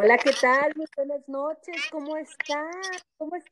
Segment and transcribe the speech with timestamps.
[0.00, 0.72] Hola, ¿qué tal?
[0.76, 1.88] Muy buenas noches.
[1.90, 2.70] ¿Cómo está?
[3.16, 3.50] ¿Cómo está?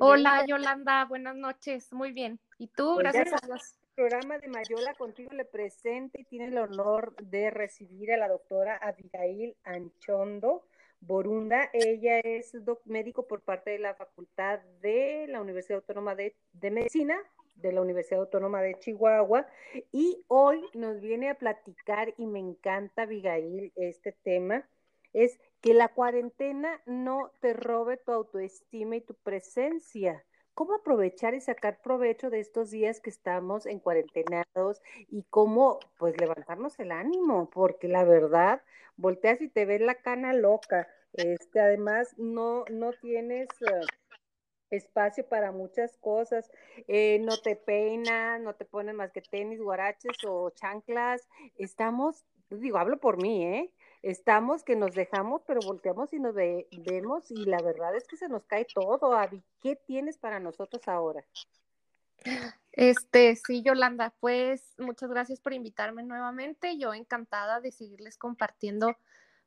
[0.00, 1.04] Hola, Yolanda.
[1.04, 1.92] Buenas noches.
[1.92, 2.40] Muy bien.
[2.58, 2.94] ¿Y tú?
[2.94, 3.78] Pues Gracias a Dios.
[3.80, 8.26] El programa de Mayola contigo le presenta y tiene el honor de recibir a la
[8.26, 10.66] doctora Abigail Anchondo
[10.98, 11.70] Borunda.
[11.72, 12.52] Ella es
[12.84, 17.16] médico por parte de la Facultad de la Universidad Autónoma de, de Medicina
[17.54, 19.46] de la Universidad Autónoma de Chihuahua
[19.92, 24.66] y hoy nos viene a platicar y me encanta Abigail este tema
[25.12, 30.24] es que la cuarentena no te robe tu autoestima y tu presencia.
[30.54, 36.18] ¿Cómo aprovechar y sacar provecho de estos días que estamos en cuarentenados y cómo pues
[36.20, 37.48] levantarnos el ánimo?
[37.50, 38.62] Porque la verdad,
[38.96, 40.88] volteas y te ves la cana loca.
[41.14, 43.86] Este, además, no, no tienes uh,
[44.76, 46.50] espacio para muchas cosas.
[46.88, 51.28] Eh, no te peinas, no te pones más que tenis, guaraches o chanclas.
[51.56, 53.72] Estamos, digo, hablo por mí, ¿eh?
[54.02, 58.28] estamos que nos dejamos, pero volteamos y nos vemos y la verdad es que se
[58.28, 59.14] nos cae todo.
[59.14, 61.24] Avi, ¿qué tienes para nosotros ahora?
[62.72, 66.78] Este, sí, Yolanda, pues muchas gracias por invitarme nuevamente.
[66.78, 68.96] Yo encantada de seguirles compartiendo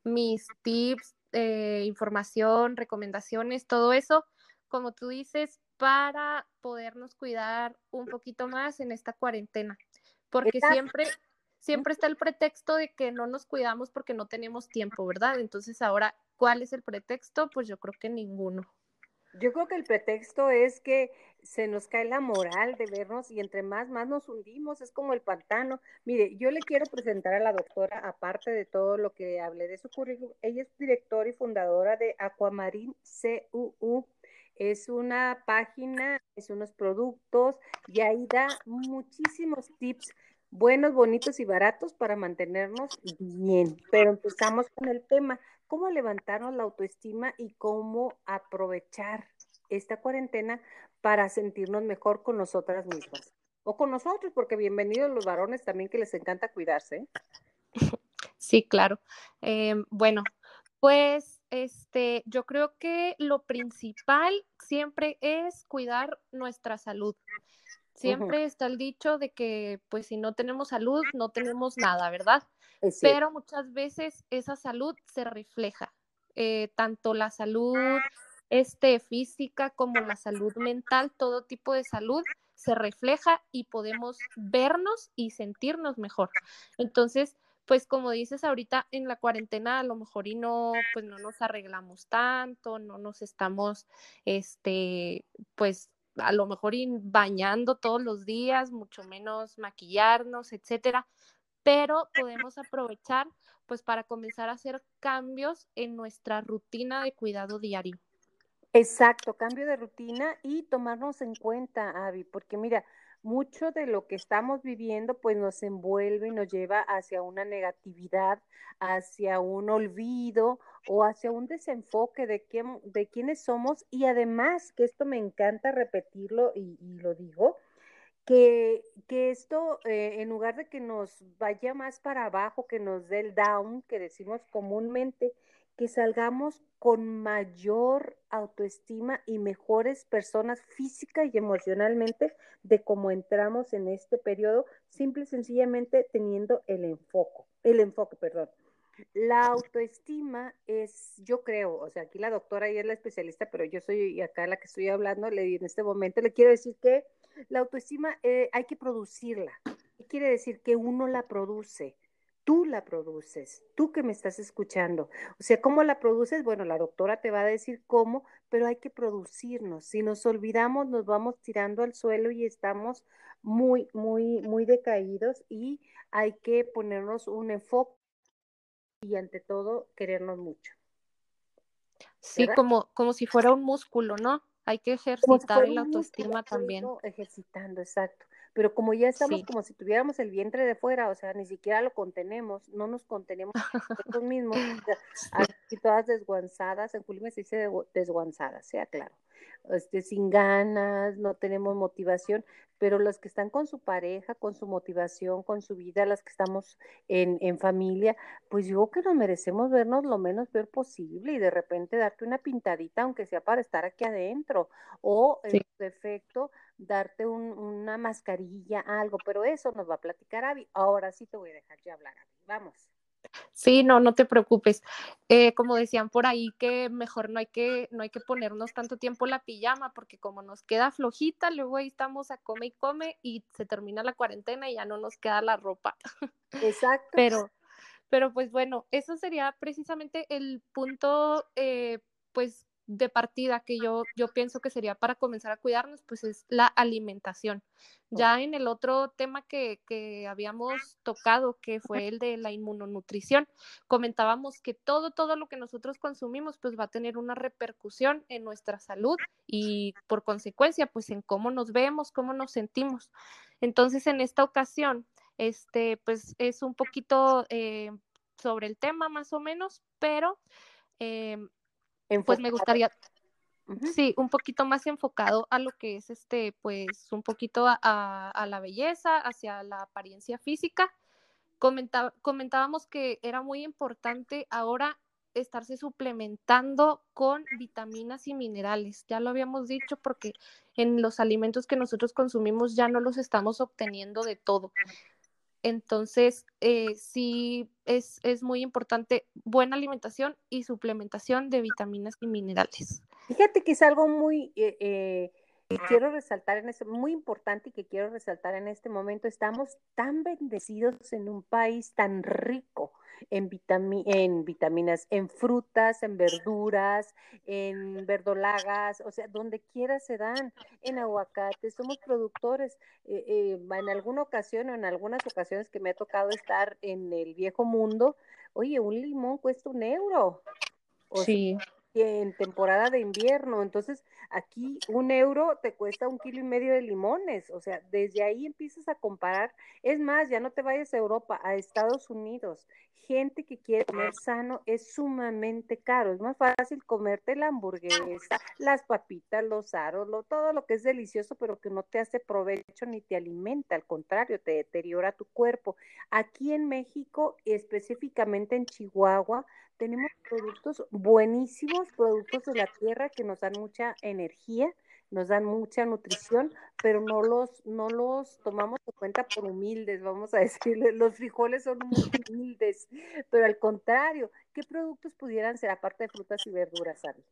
[0.04, 4.26] mis tips, eh, información, recomendaciones, todo eso,
[4.68, 9.78] como tú dices, para podernos cuidar un poquito más en esta cuarentena.
[10.30, 11.06] Porque siempre,
[11.60, 15.40] siempre está el pretexto de que no nos cuidamos porque no tenemos tiempo, ¿verdad?
[15.40, 17.50] Entonces ahora, ¿cuál es el pretexto?
[17.50, 18.64] Pues yo creo que ninguno.
[19.40, 21.12] Yo creo que el pretexto es que
[21.44, 25.14] se nos cae la moral de vernos y entre más, más nos hundimos, es como
[25.14, 25.82] el pantano.
[26.06, 29.78] Mire, yo le quiero presentar a la doctora, aparte de todo lo que hablé de
[29.78, 32.96] su currículum, ella es directora y fundadora de Aquamarín
[33.52, 34.06] CUU.
[34.56, 37.56] Es una página, es unos productos
[37.88, 40.14] y ahí da muchísimos tips
[40.50, 42.90] buenos, bonitos y baratos para mantenernos
[43.20, 43.78] bien.
[43.92, 49.28] Pero empezamos con el tema, cómo levantarnos la autoestima y cómo aprovechar
[49.70, 50.62] esta cuarentena
[51.02, 53.34] para sentirnos mejor con nosotras mismas.
[53.64, 57.08] O con nosotros, porque bienvenidos los varones también que les encanta cuidarse.
[58.38, 59.00] Sí, claro.
[59.42, 60.22] Eh, bueno,
[60.80, 67.16] pues este, yo creo que lo principal siempre es cuidar nuestra salud.
[67.94, 72.44] Siempre está el dicho de que, pues, si no tenemos salud, no tenemos nada, ¿verdad?
[73.02, 75.94] Pero muchas veces esa salud se refleja,
[76.36, 77.78] eh, tanto la salud
[78.50, 82.22] este, física como la salud mental, todo tipo de salud
[82.54, 86.30] se refleja y podemos vernos y sentirnos mejor.
[86.78, 91.18] Entonces, pues como dices ahorita en la cuarentena a lo mejor y no pues no
[91.20, 93.88] nos arreglamos tanto, no nos estamos
[94.26, 101.08] este pues a lo mejor bañando todos los días, mucho menos maquillarnos, etcétera,
[101.64, 103.28] pero podemos aprovechar
[103.66, 107.98] pues para comenzar a hacer cambios en nuestra rutina de cuidado diario.
[108.74, 112.86] Exacto, cambio de rutina y tomarnos en cuenta, Avi, porque mira,
[113.26, 118.40] mucho de lo que estamos viviendo pues nos envuelve y nos lleva hacia una negatividad,
[118.80, 123.86] hacia un olvido o hacia un desenfoque de, quién, de quiénes somos.
[123.90, 127.58] Y además, que esto me encanta repetirlo y, lo digo,
[128.26, 133.10] que, que esto eh, en lugar de que nos vaya más para abajo, que nos
[133.10, 135.34] dé el down, que decimos comúnmente,
[135.78, 143.88] que salgamos con mayor autoestima y mejores personas física y emocionalmente de cómo entramos en
[143.88, 148.50] este periodo, simple y sencillamente teniendo el enfoque, el enfoque, perdón.
[149.14, 153.66] La autoestima es, yo creo, o sea, aquí la doctora y es la especialista, pero
[153.66, 157.04] yo soy acá la que estoy hablando, le, en este momento le quiero decir que
[157.50, 159.52] la autoestima eh, hay que producirla.
[159.98, 160.62] ¿Qué quiere decir?
[160.62, 161.98] Que uno la produce
[162.46, 165.10] tú la produces, tú que me estás escuchando.
[165.40, 166.44] O sea, ¿cómo la produces?
[166.44, 169.86] Bueno, la doctora te va a decir cómo, pero hay que producirnos.
[169.86, 173.04] Si nos olvidamos, nos vamos tirando al suelo y estamos
[173.42, 175.82] muy, muy, muy decaídos y
[176.12, 177.94] hay que ponernos un enfoque
[179.02, 180.74] y ante todo querernos mucho.
[182.20, 184.44] Sí, como, como si fuera un músculo, ¿no?
[184.66, 186.86] Hay que ejercitar la autoestima también.
[187.04, 188.26] Ejercitando, exacto
[188.56, 191.82] pero como ya estamos como si tuviéramos el vientre de fuera, o sea, ni siquiera
[191.82, 193.54] lo contenemos, no nos contenemos
[193.90, 194.58] nosotros mismos,
[195.34, 199.14] aquí todas desguanzadas, en Julio se dice desguanzadas, sea claro,
[199.72, 202.46] este, sin ganas, no tenemos motivación,
[202.78, 206.30] pero las que están con su pareja, con su motivación, con su vida, las que
[206.30, 206.80] estamos
[207.10, 208.16] en, en familia,
[208.50, 212.24] pues yo creo que nos merecemos vernos lo menos peor posible y de repente darte
[212.24, 214.70] una pintadita, aunque sea para estar aquí adentro,
[215.02, 220.68] o en su defecto, darte una mascarilla, algo, pero eso nos va a platicar Avi.
[220.74, 222.32] Ahora sí te voy a dejar ya hablar, Avi.
[222.46, 222.90] Vamos.
[223.54, 224.82] Sí, no, no te preocupes.
[225.30, 228.98] Eh, como decían por ahí, que mejor no hay que, no hay que ponernos tanto
[228.98, 233.18] tiempo la pijama, porque como nos queda flojita, luego ahí estamos a come y come
[233.22, 235.98] y se termina la cuarentena y ya no nos queda la ropa.
[236.52, 237.10] Exacto.
[237.14, 237.52] Pero,
[238.10, 242.00] pero pues bueno, eso sería precisamente el punto, eh,
[242.32, 246.46] pues de partida que yo, yo pienso que sería para comenzar a cuidarnos, pues es
[246.50, 247.64] la alimentación.
[248.12, 253.48] Ya en el otro tema que, que, habíamos tocado, que fue el de la inmunonutrición,
[253.88, 258.44] comentábamos que todo, todo lo que nosotros consumimos, pues va a tener una repercusión en
[258.44, 259.18] nuestra salud
[259.48, 263.10] y por consecuencia, pues en cómo nos vemos, cómo nos sentimos.
[263.62, 267.92] Entonces, en esta ocasión, este, pues es un poquito eh,
[268.38, 270.40] sobre el tema más o menos, pero
[271.00, 271.38] eh,
[272.26, 272.92] pues me gustaría,
[273.94, 278.60] sí, un poquito más enfocado a lo que es este, pues un poquito a, la
[278.60, 280.94] belleza, hacia la apariencia física.
[281.60, 285.00] comentábamos que era muy importante ahora
[285.34, 289.06] estarse suplementando con vitaminas y minerales.
[289.08, 290.34] Ya lo habíamos dicho porque
[290.76, 294.72] en los alimentos que nosotros consumimos ya no los estamos obteniendo de todo.
[295.66, 303.02] Entonces, eh, sí es, muy importante buena alimentación y suplementación de vitaminas y minerales.
[303.28, 305.32] Fíjate que es algo muy eh,
[305.88, 309.28] quiero resaltar en este, muy importante y que quiero resaltar en este momento.
[309.28, 312.92] Estamos tan bendecidos en un país tan rico
[313.30, 313.50] en,
[314.06, 317.16] en vitaminas, en frutas, en verduras,
[317.46, 322.78] en verdolagas, o sea, donde quiera se dan, en aguacate, somos productores.
[323.06, 327.12] Eh, eh, en alguna ocasión o en algunas ocasiones que me ha tocado estar en
[327.12, 328.18] el viejo mundo,
[328.54, 330.42] oye, un limón cuesta un euro.
[331.14, 331.58] sí
[332.02, 333.62] en temporada de invierno.
[333.62, 337.50] Entonces, aquí un euro te cuesta un kilo y medio de limones.
[337.50, 339.54] O sea, desde ahí empiezas a comparar.
[339.84, 342.68] Es más, ya no te vayas a Europa, a Estados Unidos.
[343.08, 346.12] Gente que quiere comer sano es sumamente caro.
[346.12, 351.36] Es más fácil comerte la hamburguesa, las papitas, los aros, todo lo que es delicioso,
[351.36, 353.76] pero que no te hace provecho ni te alimenta.
[353.76, 355.76] Al contrario, te deteriora tu cuerpo.
[356.10, 359.46] Aquí en México, específicamente en Chihuahua,
[359.78, 364.72] tenemos productos buenísimos, productos de la tierra que nos dan mucha energía,
[365.12, 370.34] nos dan mucha nutrición, pero no los, no los tomamos en cuenta por humildes, vamos
[370.34, 372.88] a decirle, los frijoles son muy humildes,
[373.30, 377.24] pero al contrario, ¿qué productos pudieran ser aparte de frutas y verduras, Ari?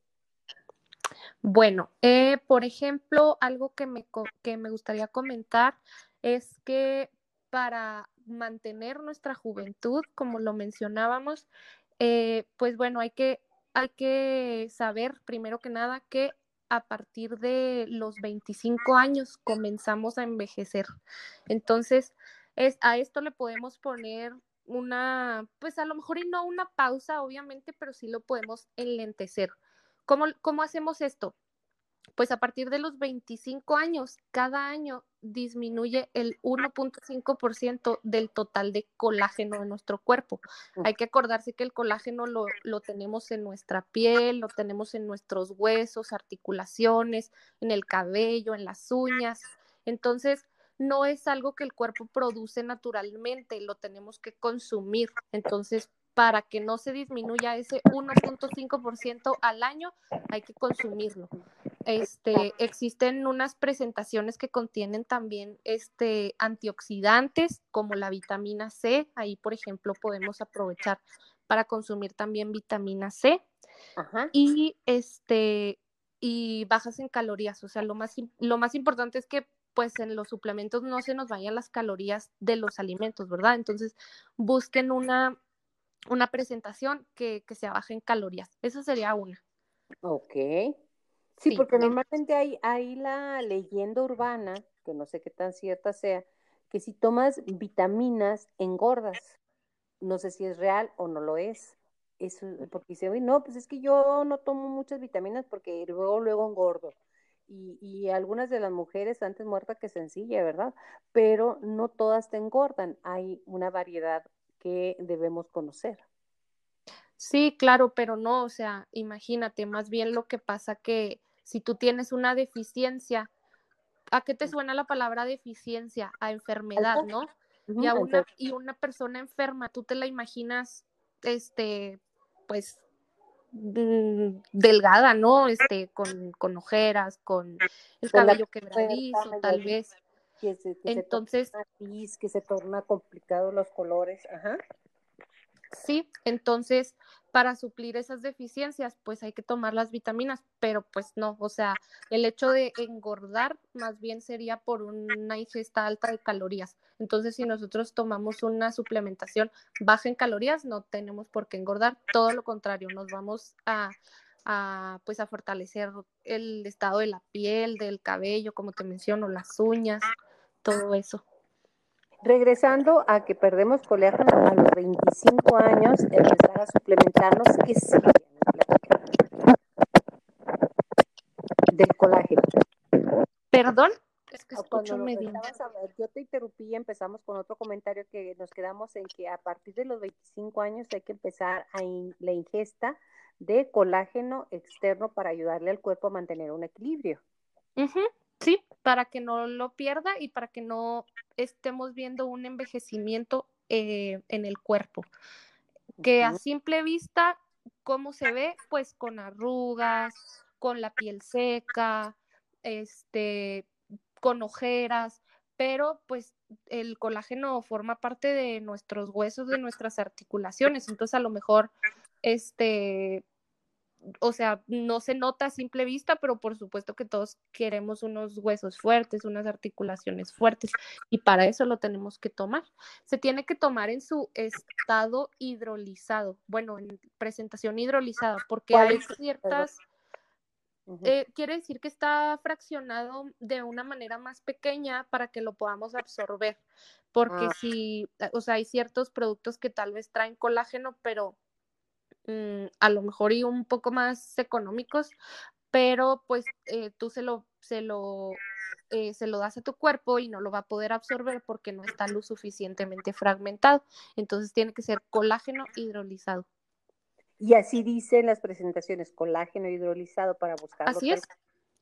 [1.41, 4.05] Bueno, eh, por ejemplo, algo que me,
[4.41, 5.75] que me gustaría comentar
[6.21, 7.09] es que
[7.49, 11.47] para mantener nuestra juventud, como lo mencionábamos,
[11.99, 13.41] eh, pues bueno, hay que,
[13.73, 16.31] hay que saber primero que nada que
[16.69, 20.85] a partir de los 25 años comenzamos a envejecer.
[21.47, 22.13] Entonces,
[22.55, 24.33] es, a esto le podemos poner
[24.65, 29.51] una, pues a lo mejor y no una pausa, obviamente, pero sí lo podemos enlentecer.
[30.05, 31.35] ¿Cómo, cómo hacemos esto?
[32.15, 38.87] Pues a partir de los 25 años, cada año disminuye el 1.5% del total de
[38.97, 40.39] colágeno de nuestro cuerpo.
[40.83, 45.07] Hay que acordarse que el colágeno lo, lo, tenemos en nuestra piel, lo tenemos en
[45.07, 49.41] nuestros huesos, articulaciones, en el cabello, en las uñas.
[49.85, 50.45] Entonces,
[50.77, 55.09] no es algo que el cuerpo produce naturalmente, lo tenemos que consumir.
[55.31, 59.93] Entonces, para que no se disminuya ese 1.5% al año,
[60.29, 61.29] hay que consumirlo.
[61.85, 69.09] Este, existen unas presentaciones que contienen también este, antioxidantes como la vitamina C.
[69.15, 70.99] Ahí, por ejemplo, podemos aprovechar
[71.47, 73.41] para consumir también vitamina C.
[74.31, 75.79] Y este
[76.19, 77.63] y bajas en calorías.
[77.63, 81.15] O sea, lo más, lo más importante es que pues en los suplementos no se
[81.15, 83.55] nos vayan las calorías de los alimentos, ¿verdad?
[83.55, 83.95] Entonces,
[84.37, 85.37] busquen una
[86.09, 88.57] una presentación que, que se baje en calorías.
[88.61, 89.43] Esa sería una.
[90.01, 90.35] Ok.
[91.37, 94.53] Sí, porque normalmente hay, hay la leyenda urbana,
[94.85, 96.23] que no sé qué tan cierta sea,
[96.69, 99.39] que si tomas vitaminas engordas.
[99.99, 101.77] No sé si es real o no lo es.
[102.19, 106.47] Eso, porque dice, no, pues es que yo no tomo muchas vitaminas porque luego, luego
[106.49, 106.93] engordo.
[107.47, 110.73] Y, y, algunas de las mujeres antes muerta que sencilla, ¿verdad?
[111.11, 112.97] Pero no todas te engordan.
[113.03, 114.23] Hay una variedad
[114.59, 115.99] que debemos conocer.
[117.23, 121.75] Sí, claro, pero no, o sea, imagínate, más bien lo que pasa que si tú
[121.75, 123.31] tienes una deficiencia,
[124.11, 126.11] ¿a qué te suena la palabra deficiencia?
[126.19, 127.25] A enfermedad, ¿no?
[127.65, 130.83] y, a una, y una persona enferma, tú te la imaginas,
[131.21, 132.01] este,
[132.45, 132.81] pues,
[133.53, 135.47] mm, delgada, ¿no?
[135.47, 137.57] Este, con, con ojeras, con
[138.01, 139.95] el cabello quebradizo, tal vez.
[140.83, 144.57] Entonces, se que se torna complicado los colores, ajá.
[145.73, 146.95] Sí, entonces
[147.33, 151.73] para suplir esas deficiencias, pues hay que tomar las vitaminas, pero pues no, o sea,
[152.11, 156.77] el hecho de engordar más bien sería por una ingesta alta de calorías.
[156.99, 162.31] Entonces, si nosotros tomamos una suplementación baja en calorías, no tenemos por qué engordar, todo
[162.33, 163.89] lo contrario, nos vamos a,
[164.45, 165.89] a pues a fortalecer
[166.23, 170.03] el estado de la piel, del cabello, como te menciono, las uñas,
[170.61, 171.25] todo eso.
[172.23, 178.11] Regresando a que perdemos colágeno a los 25 años, empezar a suplementarnos, ¿qué sigue?
[181.73, 182.41] Del colágeno.
[183.49, 183.91] ¿Perdón?
[184.31, 185.31] Es que escucho medio.
[185.97, 189.75] yo te interrumpí y empezamos con otro comentario que nos quedamos en que a partir
[189.75, 191.81] de los 25 años hay que empezar a
[192.19, 192.97] la ingesta
[193.39, 197.19] de colágeno externo para ayudarle al cuerpo a mantener un equilibrio.
[198.43, 201.05] Sí, para que no lo pierda y para que no
[201.37, 205.03] estemos viendo un envejecimiento eh, en el cuerpo.
[206.01, 207.37] Que a simple vista,
[207.83, 208.55] ¿cómo se ve?
[208.69, 210.13] Pues con arrugas,
[210.59, 212.15] con la piel seca,
[212.63, 213.65] este,
[214.19, 215.21] con ojeras,
[215.57, 216.33] pero pues
[216.67, 221.71] el colágeno forma parte de nuestros huesos, de nuestras articulaciones, entonces a lo mejor
[222.21, 223.23] este
[224.19, 228.37] o sea, no se nota a simple vista, pero por supuesto que todos queremos unos
[228.37, 230.71] huesos fuertes, unas articulaciones fuertes,
[231.09, 232.63] y para eso lo tenemos que tomar.
[233.05, 239.77] Se tiene que tomar en su estado hidrolizado, bueno, en presentación hidrolizada, porque hay ciertas...
[241.05, 245.95] Eh, quiere decir que está fraccionado de una manera más pequeña para que lo podamos
[245.95, 246.57] absorber,
[247.13, 247.55] porque ah.
[247.57, 251.37] si, o sea, hay ciertos productos que tal vez traen colágeno, pero
[252.25, 255.11] Mm, a lo mejor y un poco más económicos,
[255.71, 258.31] pero pues eh, tú se lo, se, lo,
[258.91, 261.73] eh, se lo das a tu cuerpo y no lo va a poder absorber porque
[261.73, 263.83] no está lo suficientemente fragmentado.
[264.15, 266.45] Entonces tiene que ser colágeno hidrolizado.
[267.39, 270.87] Y así dicen las presentaciones, colágeno hidrolizado para buscar.
[270.87, 271.23] Así es.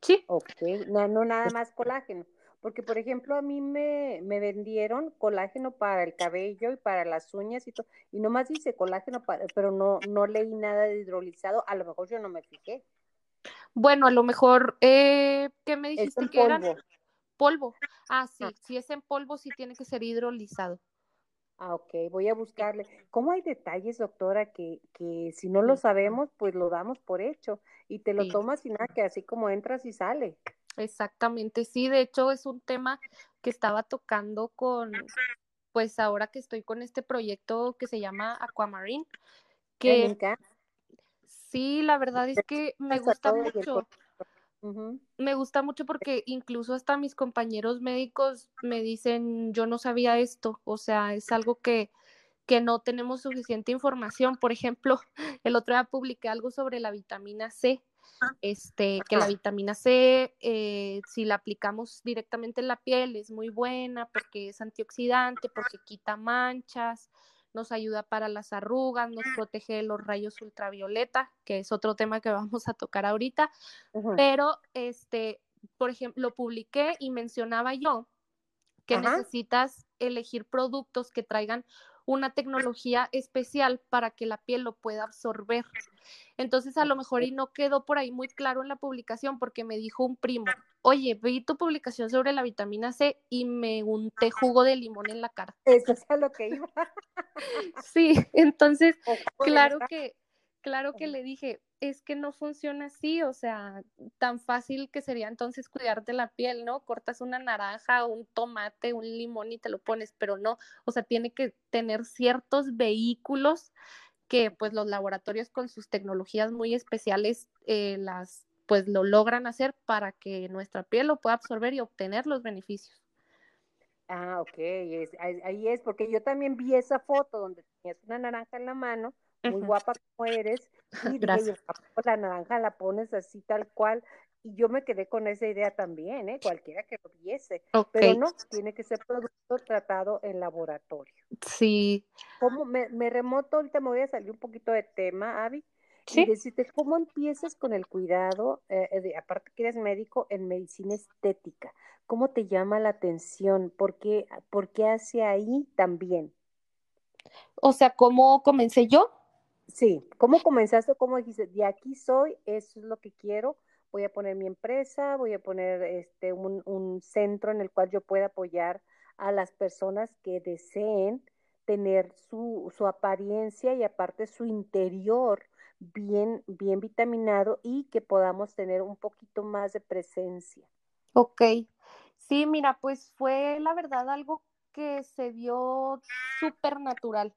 [0.02, 0.24] Sí.
[0.26, 0.50] Ok,
[0.88, 2.26] no, no nada más colágeno.
[2.62, 7.34] Porque, por ejemplo, a mí me, me, vendieron colágeno para el cabello y para las
[7.34, 9.24] uñas y todo, y nomás dice colágeno,
[9.56, 12.84] pero no, no leí nada de hidrolizado, a lo mejor yo no me fijé.
[13.74, 16.46] Bueno, a lo mejor, eh, ¿qué me dijiste que polvo.
[16.46, 16.84] eran?
[17.38, 17.76] Polvo.
[18.10, 18.52] Ah, sí, ah.
[18.54, 20.80] si es en polvo, sí tiene que ser hidrolizado.
[21.58, 22.88] Ah, ok, voy a buscarle.
[23.12, 27.60] ¿Cómo hay detalles, doctora, que, que si no lo sabemos, pues lo damos por hecho
[27.88, 30.38] y te lo tomas y nada, que así como entras y sale?
[30.78, 33.00] Exactamente, sí, de hecho es un tema
[33.42, 34.92] que estaba tocando con,
[35.72, 39.06] pues ahora que estoy con este proyecto que se llama Aquamarine,
[39.78, 40.18] que
[41.26, 43.88] sí, la verdad es que me gusta mucho.
[45.18, 50.62] Me gusta mucho porque incluso hasta mis compañeros médicos me dicen, yo no sabía esto,
[50.64, 51.92] o sea, es algo que,
[52.46, 54.36] que no tenemos suficiente información.
[54.36, 55.00] Por ejemplo,
[55.44, 57.82] el otro día publiqué algo sobre la vitamina C
[58.42, 63.50] este, que la vitamina C, eh, si la aplicamos directamente en la piel, es muy
[63.50, 67.10] buena porque es antioxidante, porque quita manchas,
[67.54, 72.22] nos ayuda para las arrugas, nos protege de los rayos ultravioleta, que es otro tema
[72.22, 73.52] que vamos a tocar ahorita.
[74.16, 75.42] Pero, este,
[75.78, 78.08] por ejemplo, lo publiqué y mencionaba yo
[78.86, 81.66] que necesitas elegir productos que traigan
[82.06, 85.66] una tecnología especial para que la piel lo pueda absorber.
[86.38, 89.64] Entonces, a lo mejor y no quedó por ahí muy claro en la publicación porque
[89.64, 90.46] me dijo un primo,
[90.82, 95.22] oye, vi tu publicación sobre la vitamina C y me unté jugo de limón en
[95.22, 95.56] la cara.
[95.66, 96.70] Eso es a lo que iba.
[97.86, 98.98] sí, entonces,
[99.38, 100.16] claro que,
[100.62, 103.84] claro que le dije, es que no funciona así, o sea,
[104.20, 106.82] tan fácil que sería entonces cuidarte la piel, ¿no?
[106.82, 111.04] Cortas una naranja, un tomate, un limón y te lo pones, pero no, o sea,
[111.04, 113.74] tiene que tener ciertos vehículos
[114.28, 119.74] que pues los laboratorios con sus tecnologías muy especiales eh, las pues lo logran hacer
[119.86, 123.04] para que nuestra piel lo pueda absorber y obtener los beneficios.
[124.08, 124.58] Ah, ok,
[125.20, 129.14] ahí es, porque yo también vi esa foto donde tenías una naranja en la mano,
[129.44, 130.70] muy guapa como eres,
[131.06, 131.56] y dije,
[132.04, 134.04] la naranja la pones así tal cual,
[134.44, 136.40] y yo me quedé con esa idea también, ¿eh?
[136.42, 141.14] cualquiera que lo viese, pero no, tiene que ser producto tratado en laboratorio.
[141.46, 142.06] Sí.
[142.40, 145.64] ¿Cómo me, me, remoto, ahorita me voy a salir un poquito de tema, Avi,
[146.08, 146.22] ¿Sí?
[146.22, 150.96] y decirte cómo empiezas con el cuidado, eh, eh, aparte que eres médico, en medicina
[150.96, 151.72] estética,
[152.08, 153.72] ¿cómo te llama la atención?
[153.76, 156.34] ¿Por qué, por qué hace ahí también?
[157.56, 159.12] O sea, ¿cómo comencé yo?
[159.74, 160.96] Sí, ¿cómo comenzaste?
[160.96, 161.48] ¿Cómo dijiste?
[161.48, 163.58] De aquí soy, eso es lo que quiero,
[163.92, 167.90] voy a poner mi empresa, voy a poner este un, un centro en el cual
[167.90, 168.82] yo pueda apoyar
[169.18, 171.24] a las personas que deseen
[171.66, 175.44] tener su, su apariencia y aparte su interior
[175.80, 180.68] bien, bien vitaminado y que podamos tener un poquito más de presencia.
[181.14, 181.42] Ok,
[182.18, 186.02] sí, mira, pues fue la verdad algo que se dio
[186.40, 187.34] súper natural,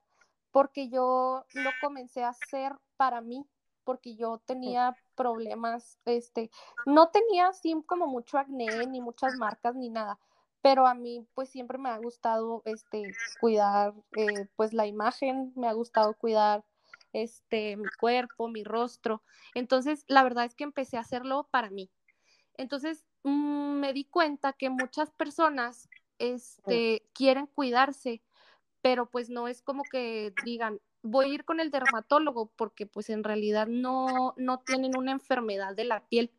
[0.54, 3.44] porque yo lo comencé a hacer para mí,
[3.82, 6.48] porque yo tenía problemas, este,
[6.86, 10.16] no tenía así como mucho acné, ni muchas marcas, ni nada,
[10.62, 13.02] pero a mí pues siempre me ha gustado, este,
[13.40, 16.64] cuidar, eh, pues la imagen, me ha gustado cuidar,
[17.12, 19.24] este, mi cuerpo, mi rostro,
[19.56, 21.90] entonces la verdad es que empecé a hacerlo para mí.
[22.56, 25.88] Entonces mm, me di cuenta que muchas personas
[26.20, 28.22] este, quieren cuidarse,
[28.84, 33.08] pero pues no es como que digan, voy a ir con el dermatólogo porque pues
[33.08, 36.30] en realidad no, no tienen una enfermedad de la piel,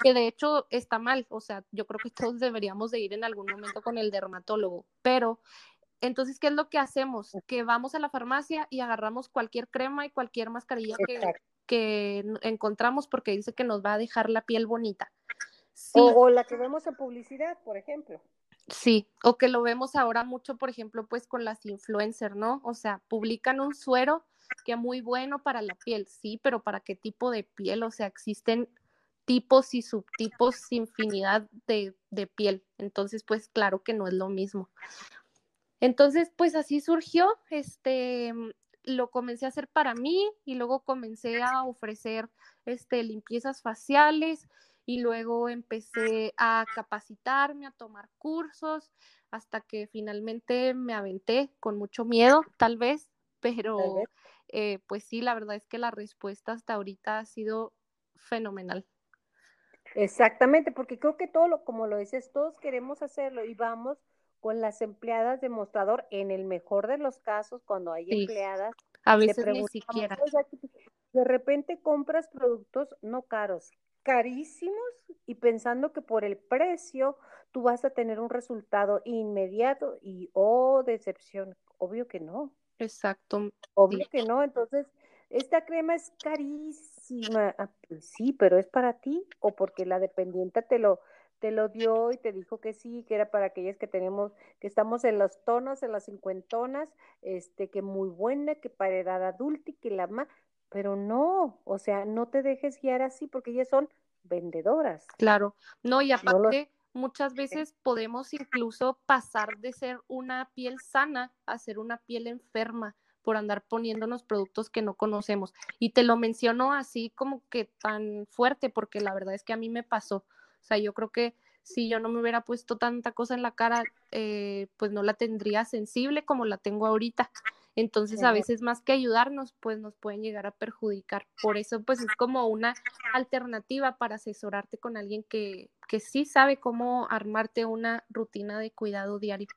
[0.00, 3.22] que de hecho está mal, o sea, yo creo que todos deberíamos de ir en
[3.22, 5.38] algún momento con el dermatólogo, pero
[6.00, 7.36] entonces, ¿qué es lo que hacemos?
[7.46, 11.20] Que vamos a la farmacia y agarramos cualquier crema y cualquier mascarilla que,
[11.66, 15.12] que, encontramos porque dice que nos va a dejar la piel bonita.
[15.94, 18.20] o, la que vemos en publicidad, por ejemplo.
[18.68, 22.60] Sí, o que lo vemos ahora mucho, por ejemplo, pues con las influencers, ¿no?
[22.64, 24.24] O sea, publican un suero
[24.64, 27.82] que muy bueno para la piel, sí, pero ¿para qué tipo de piel?
[27.82, 28.68] O sea, existen
[29.24, 32.64] tipos y subtipos, infinidad de, de piel.
[32.78, 34.70] Entonces, pues claro que no es lo mismo.
[35.80, 38.32] Entonces, pues así surgió, este,
[38.84, 42.30] lo comencé a hacer para mí y luego comencé a ofrecer,
[42.64, 44.48] este, limpiezas faciales
[44.84, 48.90] y luego empecé a capacitarme, a tomar cursos,
[49.30, 53.10] hasta que finalmente me aventé con mucho miedo, tal vez,
[53.40, 54.02] pero
[54.48, 57.72] eh, pues sí, la verdad es que la respuesta hasta ahorita ha sido
[58.16, 58.86] fenomenal.
[59.94, 63.98] Exactamente, porque creo que todo lo, como lo dices, todos queremos hacerlo y vamos
[64.40, 68.74] con las empleadas de mostrador, en el mejor de los casos, cuando hay empleadas.
[69.04, 70.18] A veces ni siquiera.
[71.12, 73.70] De repente compras productos no caros,
[74.02, 74.76] carísimos
[75.26, 77.16] y pensando que por el precio
[77.52, 81.56] tú vas a tener un resultado inmediato y oh, decepción.
[81.78, 82.52] Obvio que no.
[82.78, 83.50] Exacto.
[83.74, 84.42] Obvio que no.
[84.42, 84.86] Entonces,
[85.30, 87.54] esta crema es carísima.
[87.58, 91.00] Ah, pues sí, pero es para ti o porque la dependiente te lo
[91.42, 94.68] te lo dio y te dijo que sí, que era para aquellas que tenemos, que
[94.68, 96.88] estamos en los tonos, en las cincuentonas,
[97.20, 100.28] este, que muy buena, que para edad adulta y que la más,
[100.72, 103.88] pero no, o sea, no te dejes guiar así porque ellas son
[104.24, 105.06] vendedoras.
[105.18, 111.58] Claro, no, y aparte, muchas veces podemos incluso pasar de ser una piel sana a
[111.58, 115.52] ser una piel enferma por andar poniéndonos productos que no conocemos.
[115.78, 119.56] Y te lo menciono así como que tan fuerte porque la verdad es que a
[119.58, 120.16] mí me pasó.
[120.16, 123.52] O sea, yo creo que si yo no me hubiera puesto tanta cosa en la
[123.52, 127.30] cara, eh, pues no la tendría sensible como la tengo ahorita.
[127.74, 131.26] Entonces, a veces más que ayudarnos, pues nos pueden llegar a perjudicar.
[131.42, 132.74] Por eso, pues es como una
[133.14, 139.18] alternativa para asesorarte con alguien que, que sí sabe cómo armarte una rutina de cuidado
[139.18, 139.48] diario.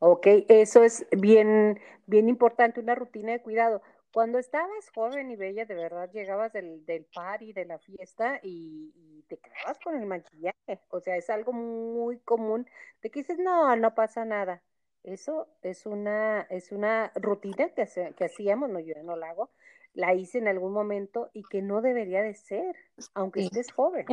[0.00, 3.82] Ok, eso es bien, bien importante, una rutina de cuidado.
[4.12, 8.92] Cuando estabas joven y bella, de verdad llegabas del, del party, de la fiesta y,
[9.28, 10.80] te quedabas con el maquillaje.
[10.90, 12.68] O sea, es algo muy común
[13.02, 14.62] de que dices, no, no pasa nada.
[15.04, 19.50] Eso es una, es una rutina que, que hacíamos, no, yo no la hago,
[19.92, 22.74] la hice en algún momento y que no debería de ser,
[23.14, 24.06] aunque estés joven.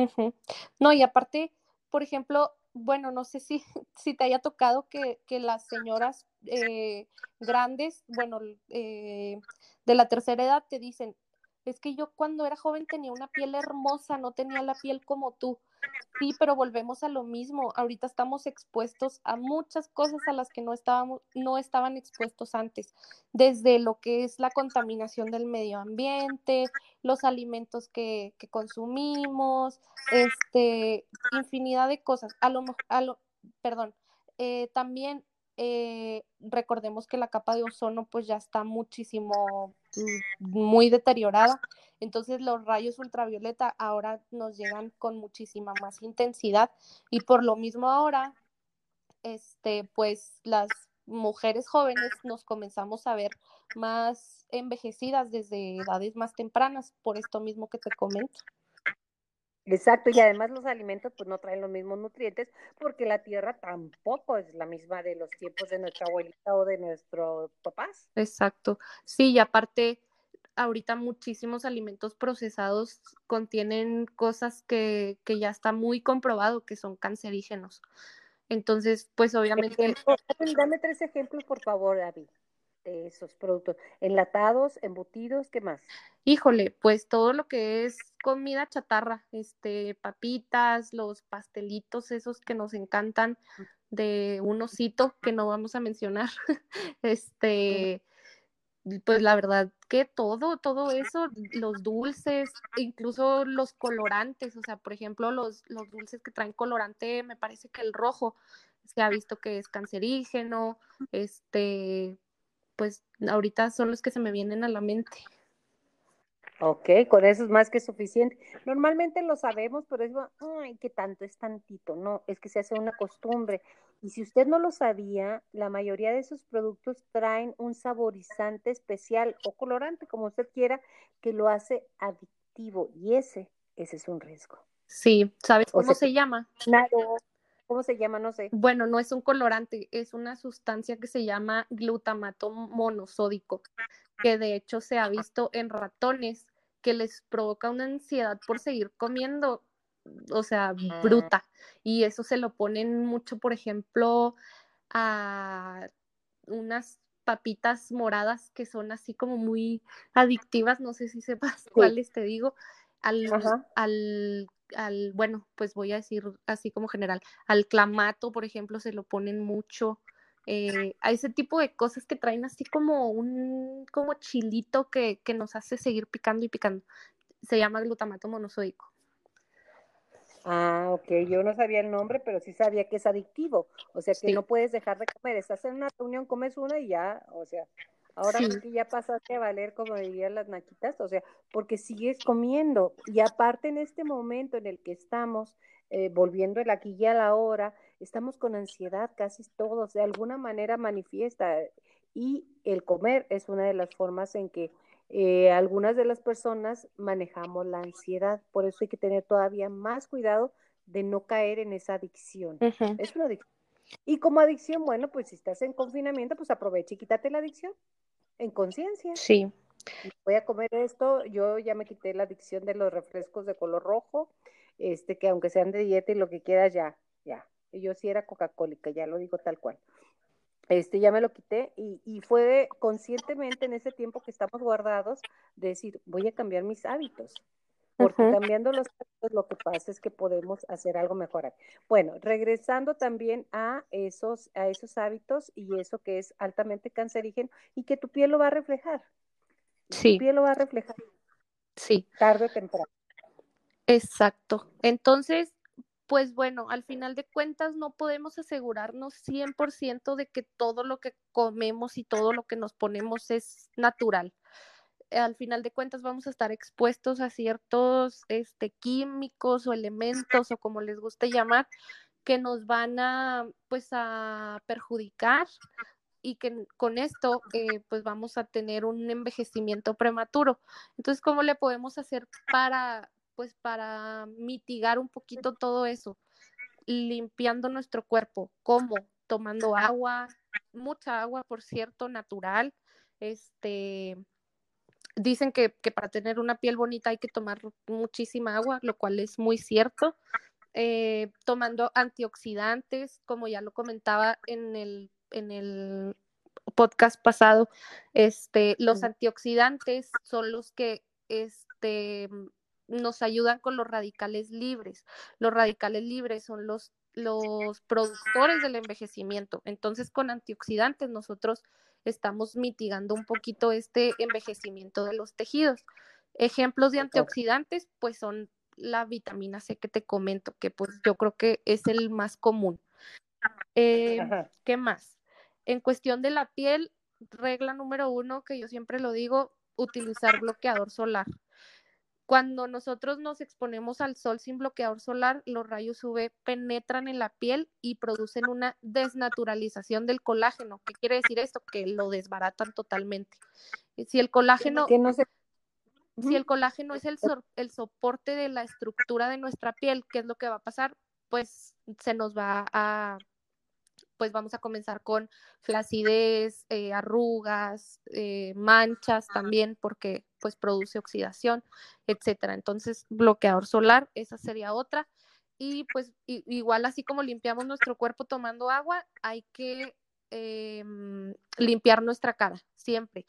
[0.78, 1.52] No, y aparte,
[1.90, 3.62] por ejemplo, bueno, no sé si,
[3.96, 7.08] si te haya tocado que, que las señoras eh,
[7.40, 9.40] grandes, bueno, eh,
[9.84, 11.16] de la tercera edad te dicen,
[11.64, 15.32] es que yo cuando era joven tenía una piel hermosa, no tenía la piel como
[15.32, 15.58] tú.
[16.18, 17.72] Sí, pero volvemos a lo mismo.
[17.74, 22.94] Ahorita estamos expuestos a muchas cosas a las que no estábamos, no estaban expuestos antes,
[23.32, 26.66] desde lo que es la contaminación del medio ambiente,
[27.02, 29.80] los alimentos que, consumimos,
[30.12, 32.36] este, infinidad de cosas.
[32.40, 33.18] A lo, a lo
[33.60, 33.94] perdón,
[34.38, 35.24] eh, también
[35.56, 39.74] eh, recordemos que la capa de ozono pues ya está muchísimo,
[40.38, 41.60] muy deteriorada.
[42.00, 46.70] Entonces los rayos ultravioleta ahora nos llegan con muchísima más intensidad
[47.10, 48.34] y por lo mismo ahora,
[49.22, 50.68] este, pues las
[51.06, 53.30] mujeres jóvenes nos comenzamos a ver
[53.76, 58.40] más envejecidas desde edades más tempranas, por esto mismo que te comento.
[59.64, 62.48] Exacto, y además los alimentos pues no traen los mismos nutrientes
[62.80, 66.78] porque la tierra tampoco es la misma de los tiempos de nuestra abuelita o de
[66.78, 68.08] nuestros papás.
[68.16, 70.00] Exacto, sí, y aparte
[70.56, 77.82] ahorita muchísimos alimentos procesados contienen cosas que, que ya está muy comprobado que son cancerígenos.
[78.48, 79.94] Entonces, pues obviamente...
[80.56, 82.28] dame tres ejemplos, por favor, David,
[82.84, 83.76] de esos productos.
[84.00, 85.80] Enlatados, embutidos, ¿qué más?
[86.24, 92.74] Híjole, pues todo lo que es comida chatarra, este, papitas, los pastelitos esos que nos
[92.74, 93.38] encantan
[93.90, 96.30] de un osito que no vamos a mencionar,
[97.02, 98.02] este,
[99.04, 104.92] pues la verdad que todo, todo eso, los dulces, incluso los colorantes, o sea, por
[104.92, 108.34] ejemplo, los, los dulces que traen colorante, me parece que el rojo
[108.84, 110.78] se ha visto que es cancerígeno,
[111.12, 112.18] este,
[112.76, 115.18] pues ahorita son los que se me vienen a la mente.
[116.60, 118.38] Ok, con eso es más que suficiente.
[118.66, 122.74] Normalmente lo sabemos, pero es, ay, que tanto es tantito, no, es que se hace
[122.74, 123.62] una costumbre.
[124.00, 129.36] Y si usted no lo sabía, la mayoría de esos productos traen un saborizante especial
[129.44, 130.80] o colorante, como usted quiera,
[131.20, 132.90] que lo hace adictivo.
[132.94, 134.58] Y ese, ese es un riesgo.
[134.86, 136.48] Sí, ¿sabes cómo se llama?
[136.66, 136.88] Nada.
[137.72, 138.18] ¿Cómo se llama?
[138.18, 138.50] No sé.
[138.52, 143.62] Bueno, no es un colorante, es una sustancia que se llama glutamato monosódico,
[144.22, 146.46] que de hecho se ha visto en ratones
[146.82, 149.62] que les provoca una ansiedad por seguir comiendo
[150.30, 151.44] o sea, bruta.
[151.82, 154.36] Y eso se lo ponen mucho, por ejemplo,
[154.90, 155.88] a
[156.46, 159.80] unas papitas moradas que son así como muy
[160.12, 162.54] adictivas, no sé si sepas cuáles te digo,
[163.00, 163.30] al,
[163.74, 168.92] al, al, bueno, pues voy a decir así como general, al clamato, por ejemplo, se
[168.92, 170.00] lo ponen mucho.
[170.46, 175.34] Eh, a ese tipo de cosas que traen así como un como chilito que, que
[175.34, 176.84] nos hace seguir picando y picando.
[177.42, 178.92] Se llama glutamato monosódico.
[180.44, 184.14] Ah, ok, yo no sabía el nombre, pero sí sabía que es adictivo, o sea
[184.20, 187.46] que no puedes dejar de comer, estás en una reunión, comes una y ya, o
[187.46, 187.64] sea,
[188.14, 188.60] ahora sí.
[188.60, 191.22] que ya pasaste a valer, como dirían las naquitas, o sea,
[191.52, 195.56] porque sigues comiendo, y aparte en este momento en el que estamos,
[195.90, 200.36] eh, volviendo el aquí y a la hora, estamos con ansiedad casi todos, de alguna
[200.36, 201.58] manera manifiesta,
[202.14, 204.70] y el comer es una de las formas en que
[205.08, 210.08] eh, algunas de las personas manejamos la ansiedad, por eso hay que tener todavía más
[210.08, 210.52] cuidado
[210.86, 212.58] de no caer en esa adicción.
[212.60, 213.61] Es una adicción.
[214.04, 217.72] Y como adicción, bueno, pues si estás en confinamiento, pues aprovecha y quítate la adicción
[218.38, 219.14] en conciencia.
[219.16, 219.52] Sí.
[220.24, 223.82] Voy a comer esto, yo ya me quité la adicción de los refrescos de color
[223.82, 224.32] rojo,
[224.78, 227.46] este que aunque sean de dieta y lo que quieras, ya, ya.
[227.72, 229.78] Yo sí era Coca-Cola, ya lo digo tal cual
[230.68, 235.20] este, ya me lo quité y, y, fue conscientemente en ese tiempo que estamos guardados
[235.56, 237.34] decir, voy a cambiar mis hábitos,
[238.02, 241.52] porque cambiando los hábitos lo que pasa es que podemos hacer algo mejor.
[241.88, 247.84] Bueno, regresando también a esos, a esos hábitos y eso que es altamente cancerígeno y
[247.84, 249.02] que tu piel lo va a reflejar.
[249.90, 250.14] Sí.
[250.14, 250.96] Tu piel lo va a reflejar.
[251.76, 252.08] Sí.
[252.18, 252.86] Tarde o temprano.
[253.86, 254.68] Exacto.
[254.82, 255.52] Entonces,
[256.06, 261.14] pues bueno, al final de cuentas no podemos asegurarnos 100% de que todo lo que
[261.32, 264.32] comemos y todo lo que nos ponemos es natural.
[265.12, 270.56] Al final de cuentas vamos a estar expuestos a ciertos este, químicos o elementos o
[270.56, 271.68] como les guste llamar
[272.24, 275.48] que nos van a pues a perjudicar
[276.22, 280.60] y que con esto eh, pues vamos a tener un envejecimiento prematuro.
[280.96, 286.18] Entonces, ¿cómo le podemos hacer para pues para mitigar un poquito todo eso,
[286.86, 288.94] limpiando nuestro cuerpo, ¿cómo?
[289.26, 290.28] Tomando agua,
[290.72, 292.74] mucha agua, por cierto, natural.
[293.20, 294.16] Este,
[295.16, 299.38] dicen que, para tener una piel bonita hay que tomar muchísima agua, lo cual es
[299.38, 300.16] muy cierto.
[300.74, 306.16] Eh, tomando antioxidantes, como ya lo comentaba en el, en el
[306.74, 307.68] podcast pasado,
[308.14, 312.30] este, los antioxidantes son los que este,
[312.88, 315.04] nos ayudan con los radicales libres.
[315.38, 319.62] Los radicales libres son los, los productores del envejecimiento.
[319.64, 321.62] Entonces, con antioxidantes nosotros
[322.04, 325.84] estamos mitigando un poquito este envejecimiento de los tejidos.
[326.34, 331.36] Ejemplos de antioxidantes, pues son la vitamina C que te comento, que pues yo creo
[331.36, 332.80] que es el más común.
[333.74, 334.20] Eh,
[334.64, 335.18] ¿Qué más?
[335.66, 336.90] En cuestión de la piel,
[337.30, 341.26] regla número uno, que yo siempre lo digo, utilizar bloqueador solar.
[342.26, 347.30] Cuando nosotros nos exponemos al sol sin bloqueador solar, los rayos UV penetran en la
[347.30, 350.80] piel y producen una desnaturalización del colágeno.
[350.86, 351.60] ¿Qué quiere decir esto?
[351.72, 353.36] Que lo desbaratan totalmente.
[354.06, 354.86] Si el colágeno...
[356.20, 357.18] Si el colágeno es el,
[357.56, 360.94] el soporte de la estructura de nuestra piel, ¿qué es lo que va a pasar?
[361.30, 363.16] Pues se nos va a
[364.22, 365.28] pues vamos a comenzar con
[365.62, 371.64] flacidez, eh, arrugas, eh, manchas también, porque pues produce oxidación,
[372.06, 372.54] etcétera.
[372.54, 375.08] Entonces, bloqueador solar, esa sería otra.
[375.58, 379.92] y pues igual así como limpiamos nuestro cuerpo tomando agua, hay que
[380.30, 383.26] em, limpiar nuestra cara, siempre.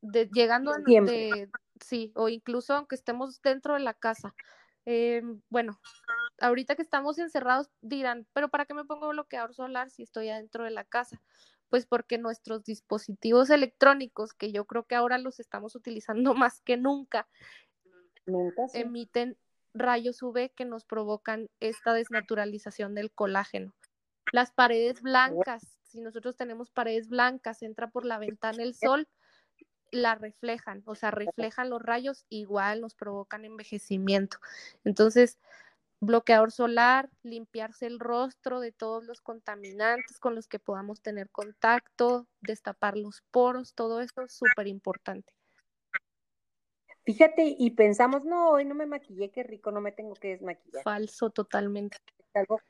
[0.00, 4.32] llegando De, sí, o incluso aunque estemos dentro de la casa.
[4.86, 5.80] Em, bueno,
[6.40, 10.62] ahorita que estamos encerrados dirán, pero ¿para qué me pongo bloqueador solar si estoy adentro
[10.62, 11.20] de la casa?
[11.68, 16.76] Pues porque nuestros dispositivos electrónicos, que yo creo que ahora los estamos utilizando más que
[16.76, 17.26] nunca,
[18.74, 19.36] emiten
[19.74, 23.74] rayos UV que nos provocan esta desnaturalización del colágeno.
[24.32, 29.08] Las paredes blancas, si nosotros tenemos paredes blancas, entra por la ventana el sol,
[29.90, 34.38] la reflejan, o sea, reflejan los rayos, igual nos provocan envejecimiento.
[34.84, 35.38] Entonces,
[36.00, 42.26] bloqueador solar, limpiarse el rostro de todos los contaminantes con los que podamos tener contacto,
[42.40, 45.32] destapar los poros, todo eso es súper importante.
[47.04, 50.82] Fíjate, y pensamos, no, hoy no me maquillé, qué rico, no me tengo que desmaquillar.
[50.82, 51.98] Falso totalmente.
[52.34, 52.60] Algo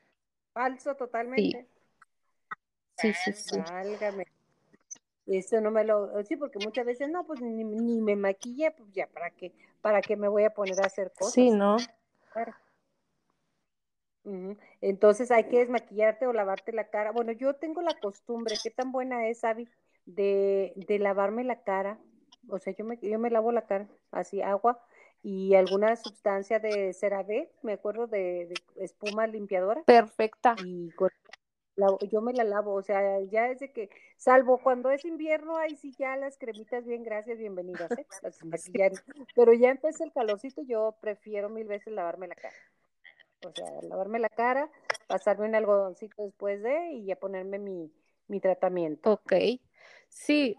[0.53, 1.67] falso totalmente.
[2.97, 3.59] Sí, sí, sí.
[5.27, 9.07] Eso no me lo, sí, porque muchas veces no, pues ni, me maquillé, pues ya,
[9.07, 9.51] ¿para qué?
[9.81, 11.33] ¿Para qué me voy a poner a hacer cosas?
[11.33, 11.77] Sí, ¿no?
[14.81, 17.11] Entonces hay que desmaquillarte o lavarte la cara.
[17.11, 19.67] Bueno, yo tengo la costumbre, ¿qué tan buena es, Abby?
[20.05, 21.97] De, de lavarme la cara.
[22.49, 24.81] O sea, yo me, yo me lavo la cara, así, agua
[25.23, 29.83] y alguna sustancia de CeraVe, me acuerdo de, de espuma limpiadora.
[29.83, 30.55] Perfecta.
[30.63, 30.91] Y
[32.09, 35.93] yo me la lavo, o sea, ya desde que, salvo cuando es invierno, ahí sí
[35.97, 38.05] ya las cremitas bien, gracias, bienvenidas, ¿eh?
[39.35, 42.55] pero ya empieza el calorcito, yo prefiero mil veces lavarme la cara.
[43.45, 44.71] O sea, lavarme la cara,
[45.07, 47.91] pasarme un algodoncito después de y ya ponerme mi,
[48.27, 49.11] mi tratamiento.
[49.11, 49.33] Ok,
[50.09, 50.55] sí.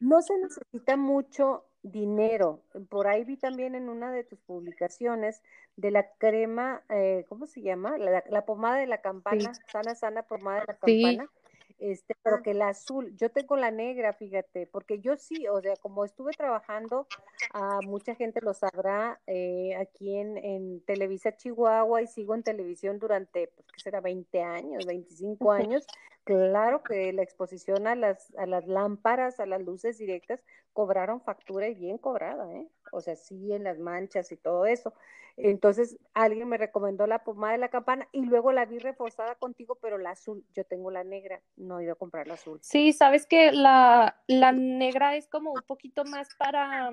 [0.00, 2.62] No se necesita mucho dinero.
[2.88, 5.42] Por ahí vi también en una de tus publicaciones
[5.76, 7.96] de la crema, eh, ¿cómo se llama?
[7.98, 11.30] La, pomada de la campana, sana, sana pomada de la campana.
[11.78, 15.76] Este, pero que la azul, yo tengo la negra, fíjate, porque yo sí, o sea,
[15.76, 17.06] como estuve trabajando,
[17.52, 22.98] a mucha gente lo sabrá, eh, aquí en, en, Televisa Chihuahua y sigo en televisión
[22.98, 24.00] durante, pues, ¿qué será?
[24.00, 25.86] 20 años, 25 años.
[26.28, 31.68] Claro que la exposición a las, a las lámparas, a las luces directas, cobraron factura
[31.68, 32.68] y bien cobrada, ¿eh?
[32.92, 34.92] O sea, sí, en las manchas y todo eso.
[35.38, 39.76] Entonces, alguien me recomendó la pomada de la campana y luego la vi reforzada contigo,
[39.76, 42.58] pero la azul, yo tengo la negra, no he ido a comprar la azul.
[42.60, 46.92] Sí, sabes que la, la negra es como un poquito más para,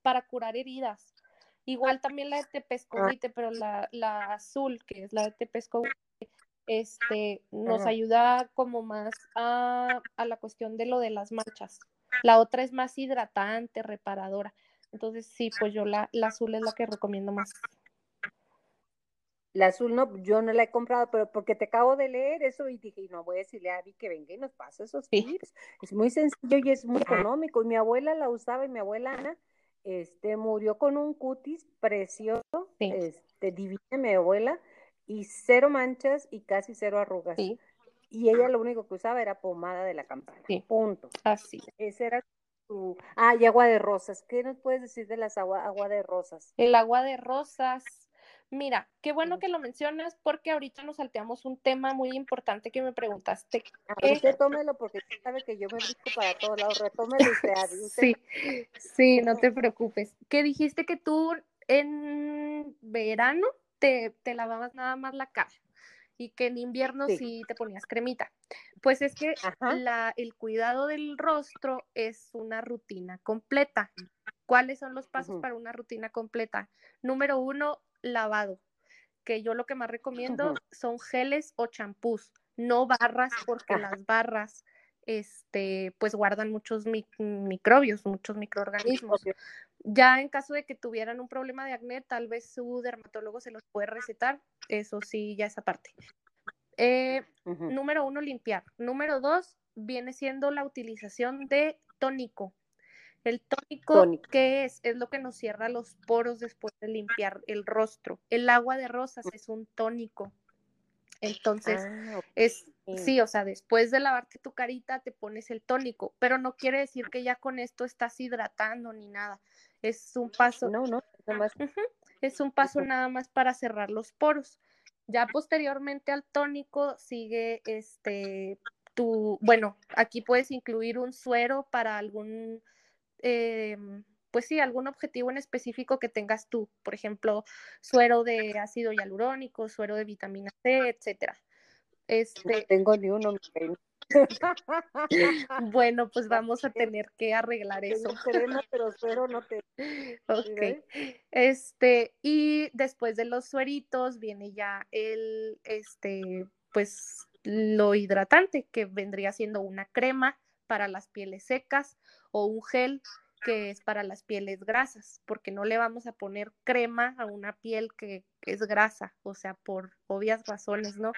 [0.00, 1.14] para curar heridas.
[1.66, 5.94] Igual también la de tepescovite, pero la, la azul, que es la de tepescovite,
[6.66, 11.80] este, nos ayuda como más a, a la cuestión de lo de las manchas.
[12.22, 14.54] La otra es más hidratante, reparadora.
[14.92, 17.52] Entonces, sí, pues yo la, la azul es la que recomiendo más.
[19.54, 22.68] La azul no, yo no la he comprado, pero porque te acabo de leer eso
[22.68, 25.54] y dije, no voy a decirle a Abby que venga y nos pase esos tips.
[25.82, 27.62] Es muy sencillo y es muy económico.
[27.62, 29.36] Y mi abuela la usaba y mi abuela Ana
[29.84, 34.58] este, murió con un cutis precioso, este, divina mi abuela,
[35.06, 37.38] y cero manchas y casi cero arrugas.
[37.38, 40.42] Y ella lo único que usaba era pomada de la campana.
[40.66, 41.08] Punto.
[41.24, 41.62] Así.
[41.78, 42.24] Ese era
[43.16, 44.24] Ah, y agua de rosas.
[44.28, 46.54] ¿Qué nos puedes decir de las agua, agua de rosas?
[46.56, 47.84] El agua de rosas.
[48.50, 52.82] Mira, qué bueno que lo mencionas porque ahorita nos salteamos un tema muy importante que
[52.82, 53.64] me preguntaste.
[53.88, 56.78] A usted tómelo porque usted sabe que yo me busco para todos lados.
[56.78, 57.54] Retómelo usted,
[57.90, 58.16] Sí,
[58.78, 60.14] sí, no te preocupes.
[60.28, 61.32] ¿Qué dijiste que tú
[61.66, 63.46] en verano
[63.82, 65.50] te, te lavabas nada más la cara
[66.16, 68.30] y que en invierno sí, te ponías cremita.
[68.80, 73.90] Pues es que la, el cuidado del rostro es una rutina completa.
[74.46, 76.70] ¿Cuáles son los pasos para una rutina completa?
[77.02, 78.60] Número uno, lavado,
[79.24, 84.64] que yo lo que más recomiendo son geles o champús, no barras, porque las barras
[85.06, 86.86] este, pues guardan muchos
[87.18, 89.22] microbios, muchos microorganismos.
[89.84, 93.50] Ya en caso de que tuvieran un problema de acné, tal vez su dermatólogo se
[93.50, 95.92] los puede recetar, eso sí, ya esa parte.
[96.76, 98.64] Eh, número uno, limpiar.
[98.78, 102.54] Número dos, viene siendo la utilización de tónico.
[103.24, 104.80] El tónico, ¿qué es?
[104.82, 108.18] Es lo que nos cierra los poros después de limpiar el rostro.
[108.30, 110.32] El agua de rosas es un tónico.
[111.20, 112.64] Entonces, ah, es,
[112.96, 116.80] sí, o sea, después de lavarte tu carita te pones el tónico, pero no quiere
[116.80, 119.40] decir que ya con esto estás hidratando ni nada.
[119.82, 120.68] Es un paso.
[120.70, 121.52] No, no, nada más.
[122.20, 124.58] es un paso nada más para cerrar los poros.
[125.08, 128.58] Ya posteriormente al tónico sigue este
[128.94, 132.62] tu, bueno, aquí puedes incluir un suero para algún,
[133.18, 137.44] em, pues sí, algún objetivo en específico que tengas tú, por ejemplo,
[137.80, 141.36] suero de ácido hialurónico, suero de vitamina C, etcétera.
[142.06, 142.60] Este...
[142.60, 143.34] No tengo ni uno.
[145.72, 148.10] Bueno, pues vamos a tener que arreglar eso.
[148.70, 149.60] pero suero no te.
[150.28, 150.84] Ok.
[151.30, 159.32] Este, y después de los sueritos viene ya el, este, pues lo hidratante, que vendría
[159.32, 161.98] siendo una crema para las pieles secas
[162.30, 163.02] o un gel
[163.42, 167.52] que es para las pieles grasas, porque no le vamos a poner crema a una
[167.54, 171.12] piel que, es grasa, o sea, por obvias razones, ¿no?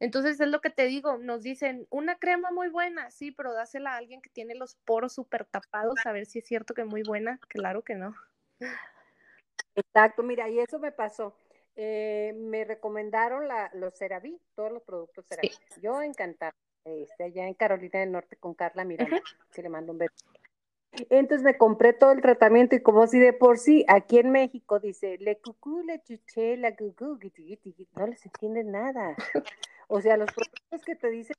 [0.00, 3.94] Entonces es lo que te digo, nos dicen, una crema muy buena, sí, pero dásela
[3.94, 7.02] a alguien que tiene los poros súper tapados, a ver si es cierto que muy
[7.02, 8.14] buena, claro que no.
[9.74, 11.34] Exacto, mira, y eso me pasó.
[11.74, 15.50] Eh, me recomendaron la, los CeraVe, todos los productos CeraVe.
[15.80, 16.52] Yo encantada,
[16.84, 19.20] este, allá en Carolina del Norte con Carla Miranda,
[19.52, 20.14] que le mando un beso.
[21.10, 24.80] Entonces me compré todo el tratamiento y como si de por sí, aquí en México
[24.80, 27.18] dice, le cucú, le chuché, la cucú,
[27.96, 29.16] no les entiende nada.
[29.88, 31.34] O sea, los productos que te dicen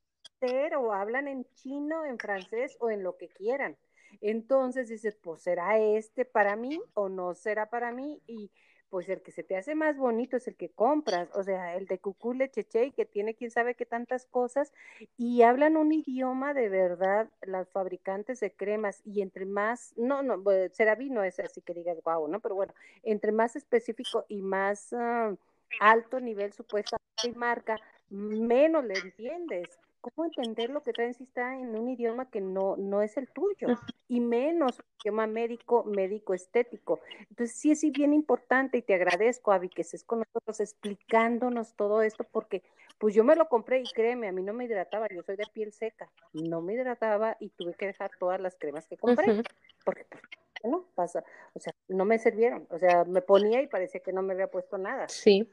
[0.77, 3.77] o hablan en chino, en francés o en lo que quieran.
[4.21, 8.49] Entonces dices, pues será este para mí o no será para mí y
[8.89, 11.85] pues el que se te hace más bonito es el que compras, o sea, el
[11.85, 14.73] de Cucule Cheche, que tiene quién sabe qué tantas cosas,
[15.15, 20.43] y hablan un idioma de verdad, las fabricantes de cremas, y entre más, no, no,
[20.73, 22.39] CeraVe no es así que digas guau, ¿no?
[22.39, 25.35] Pero bueno, entre más específico y más ah,
[25.79, 26.99] alto nivel supuestamente
[27.35, 27.79] marca,
[28.09, 29.79] menos le entiendes.
[30.01, 33.27] ¿Cómo entender lo que traen si está en un idioma que no, no es el
[33.29, 33.67] tuyo?
[34.07, 37.01] Y menos idioma médico, médico estético.
[37.29, 42.01] Entonces sí es bien importante y te agradezco, Avi, que estés con nosotros explicándonos todo
[42.01, 42.63] esto, porque
[42.97, 45.45] pues yo me lo compré y créeme, a mí no me hidrataba, yo soy de
[45.51, 49.41] piel seca, no me hidrataba y tuve que dejar todas las cremas que compré,
[49.83, 50.23] porque pues,
[50.63, 54.21] no pasa, o sea, no me sirvieron, o sea, me ponía y parecía que no
[54.21, 55.07] me había puesto nada.
[55.07, 55.49] Sí.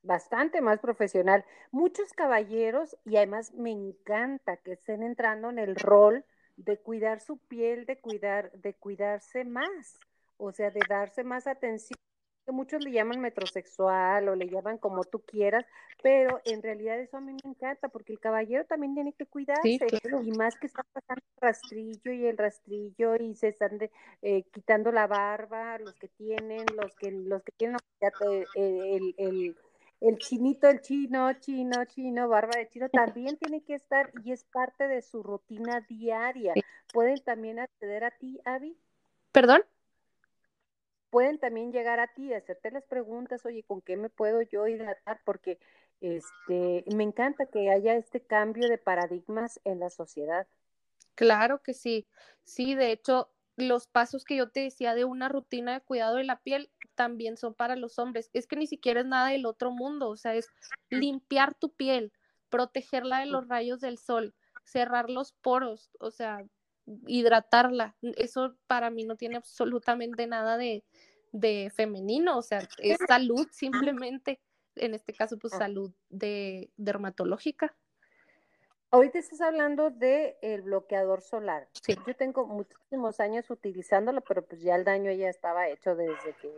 [0.08, 1.46] bastante más profesional.
[1.72, 7.38] Muchos caballeros, y además me encanta que estén entrando en el rol de cuidar su
[7.38, 10.00] piel, de cuidar, de cuidarse más,
[10.38, 11.98] o sea, de darse más atención.
[12.52, 15.66] Muchos le llaman metrosexual o le llaman como tú quieras,
[16.02, 19.88] pero en realidad eso a mí me encanta porque el caballero también tiene que cuidarse
[20.24, 23.80] y más que está pasando el rastrillo y el rastrillo y se están
[24.22, 27.78] eh, quitando la barba, los que tienen, los que los que tienen
[28.22, 29.56] eh, el, el
[30.00, 34.44] el chinito, el chino, chino, chino, barba de chino, también tiene que estar y es
[34.46, 36.54] parte de su rutina diaria.
[36.94, 38.78] ¿Pueden también acceder a ti, Abby?
[39.32, 39.64] ¿Perdón?
[41.18, 45.20] Pueden también llegar a ti, hacerte las preguntas, oye, ¿con qué me puedo yo hidratar?
[45.26, 45.58] Porque
[46.00, 50.46] este, me encanta que haya este cambio de paradigmas en la sociedad.
[51.16, 52.06] Claro que sí.
[52.44, 56.24] Sí, de hecho, los pasos que yo te decía de una rutina de cuidado de
[56.24, 58.30] la piel también son para los hombres.
[58.34, 60.48] Es que ni siquiera es nada del otro mundo, o sea, es
[60.92, 62.14] limpiar tu piel,
[62.50, 66.46] protegerla de los rayos del sol, cerrar los poros, o sea,
[67.08, 67.96] hidratarla.
[68.02, 70.84] Eso para mí no tiene absolutamente nada de,
[71.32, 74.40] de femenino, o sea, es salud simplemente,
[74.76, 77.76] en este caso, pues salud de dermatológica.
[78.90, 81.68] Ahorita estás hablando de el bloqueador solar.
[81.84, 81.94] Sí.
[82.08, 86.50] Yo tengo muchísimos años utilizándolo, pero pues ya el daño ya estaba hecho desde que,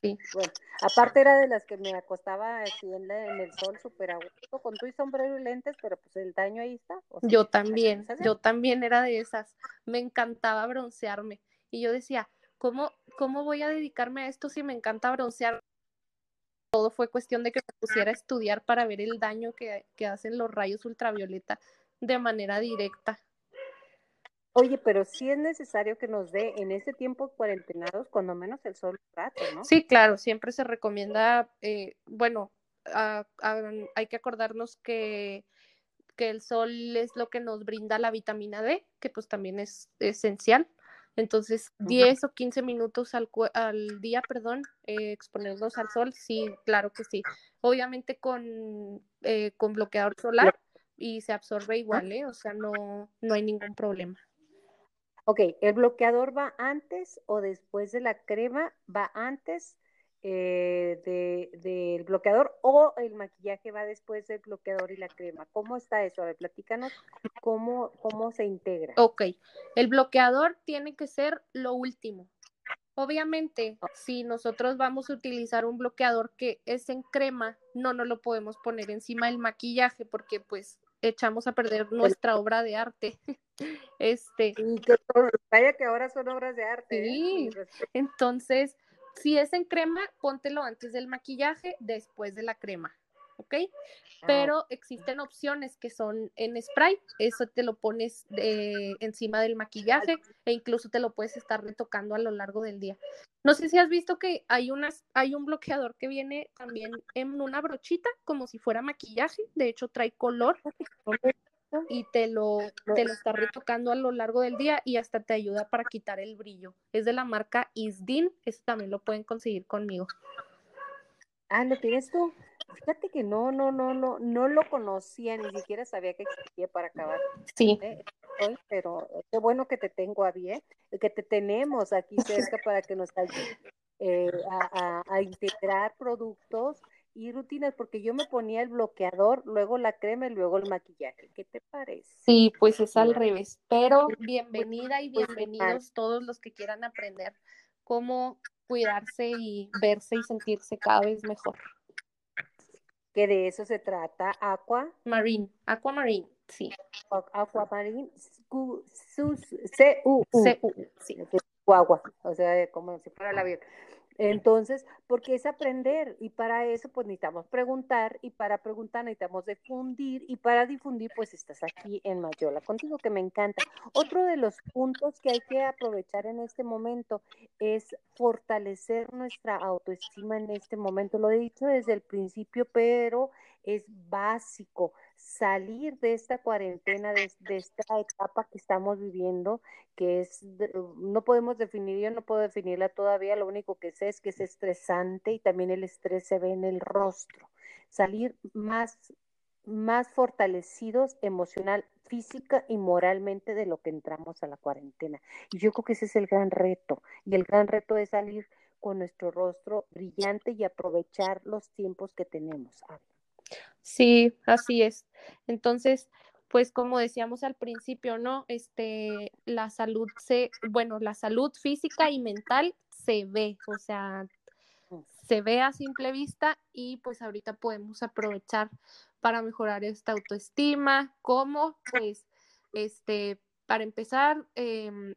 [0.00, 0.16] sí.
[0.32, 4.18] bueno, aparte era de las que me acostaba así en, el sol súper a
[4.62, 7.02] con tu y sombrero y lentes, pero pues el daño ahí está.
[7.22, 11.40] yo también, yo también era de esas, me encantaba broncearme
[11.72, 15.60] y yo decía, ¿cómo, cómo voy a dedicarme a esto si me encanta broncear?
[16.76, 20.36] todo fue cuestión de que me pusiera a estudiar para ver el daño que, hacen
[20.36, 21.58] los rayos ultravioleta
[22.00, 23.18] de manera directa.
[24.52, 28.74] Oye, pero sí es necesario que nos dé en este tiempo cuarentenados, cuando menos el
[28.74, 29.64] sol rato, ¿no?
[29.64, 32.52] Sí, claro, siempre se recomienda, eh, bueno,
[33.94, 35.46] hay que acordarnos que,
[36.14, 39.88] que el sol es lo que nos brinda la vitamina D, que pues también es
[39.98, 40.68] esencial.
[41.16, 46.92] Entonces, 10 o 15 minutos al, al día, perdón, eh, exponernos al sol, sí, claro
[46.92, 47.22] que sí.
[47.62, 50.58] Obviamente con, eh, con bloqueador solar
[50.96, 52.26] y se absorbe igual, ¿eh?
[52.26, 54.18] O sea, no, no hay ningún problema.
[55.24, 58.72] Ok, ¿el bloqueador va antes o después de la crema?
[58.94, 59.76] ¿Va antes
[61.96, 65.46] del bloqueador o el maquillaje va después del bloqueador y la crema.
[65.52, 66.22] ¿Cómo está eso?
[66.22, 66.92] A ver, platícanos
[67.40, 68.94] cómo, cómo se integra.
[68.96, 69.22] Ok,
[69.74, 72.28] el bloqueador tiene que ser lo último.
[72.94, 78.22] Obviamente, si nosotros vamos a utilizar un bloqueador que es en crema, no nos lo
[78.22, 83.18] podemos poner encima del maquillaje porque pues echamos a perder nuestra obra de arte.
[83.98, 84.52] Este.
[84.58, 84.96] Y que,
[85.50, 86.98] vaya que ahora son obras de arte.
[86.98, 87.04] ¿eh?
[87.04, 87.50] Sí,
[87.94, 88.76] entonces
[89.16, 92.94] si es en crema, póntelo antes del maquillaje, después de la crema,
[93.36, 93.54] ¿ok?
[94.22, 100.16] Ah, Pero existen opciones que son en spray, eso te lo pones encima del maquillaje
[100.44, 102.96] e incluso te lo puedes estar retocando a lo largo del día.
[103.44, 107.40] No sé si has visto que hay, unas, hay un bloqueador que viene también en
[107.40, 110.58] una brochita, como si fuera maquillaje, de hecho trae color
[111.88, 112.58] y te lo,
[112.94, 116.20] te lo está retocando a lo largo del día y hasta te ayuda para quitar
[116.20, 116.74] el brillo.
[116.92, 120.06] Es de la marca Isdin, eso también lo pueden conseguir conmigo.
[121.48, 122.32] Ah, ¿lo tienes tú?
[122.74, 126.88] Fíjate que no, no, no, no, no lo conocía, ni siquiera sabía que existía para
[126.88, 127.20] acabar.
[127.54, 127.78] Sí.
[127.82, 128.02] Eh,
[128.68, 130.62] pero qué bueno que te tengo a bien,
[131.00, 133.58] que te tenemos aquí cerca para que nos ayude
[133.98, 136.82] eh, a, a, integrar productos
[137.16, 141.30] y rutinas, porque yo me ponía el bloqueador, luego la crema y luego el maquillaje.
[141.34, 142.08] ¿Qué te parece?
[142.24, 147.32] Sí, pues es al revés, pero bienvenida y pues, bienvenidos todos los que quieran aprender
[147.84, 151.56] cómo cuidarse y verse y sentirse cada vez mejor.
[153.14, 154.92] Que de eso se trata, Aqua.
[155.04, 156.70] Marine, Aqua Marine, sí.
[157.10, 158.84] Aqua Marine, C-U-U.
[159.72, 160.24] C-U-U,
[161.00, 161.16] sí.
[161.64, 163.60] Guagua, o sea, como si fuera el avión.
[164.18, 170.24] Entonces, porque es aprender y para eso pues necesitamos preguntar y para preguntar necesitamos difundir
[170.26, 173.62] y para difundir pues estás aquí en Mayola contigo que me encanta.
[173.92, 177.22] Otro de los puntos que hay que aprovechar en este momento
[177.58, 181.18] es fortalecer nuestra autoestima en este momento.
[181.18, 183.30] Lo he dicho desde el principio, pero
[183.64, 189.60] es básico salir de esta cuarentena, de, esta etapa que estamos viviendo,
[189.96, 194.20] que es, no podemos definir, yo no puedo definirla todavía, lo único que sé es
[194.20, 197.50] que es estresante y también el estrés se ve en el rostro.
[197.88, 198.98] Salir más,
[199.64, 205.20] más fortalecidos emocional, física y moralmente de lo que entramos a la cuarentena.
[205.50, 207.02] Y yo creo que ese es el gran reto.
[207.24, 208.46] Y el gran reto es salir
[208.80, 212.84] con nuestro rostro brillante y aprovechar los tiempos que tenemos.
[213.82, 215.06] Sí, así es.
[215.46, 216.08] Entonces,
[216.48, 218.44] pues como decíamos al principio, ¿no?
[218.48, 224.26] Este, la salud se, bueno, la salud física y mental se ve, o sea,
[224.90, 225.00] mm.
[225.28, 228.70] se ve a simple vista y pues ahorita podemos aprovechar
[229.20, 231.76] para mejorar esta autoestima, ¿cómo?
[231.90, 232.26] Pues,
[232.72, 235.14] este, para empezar, eh,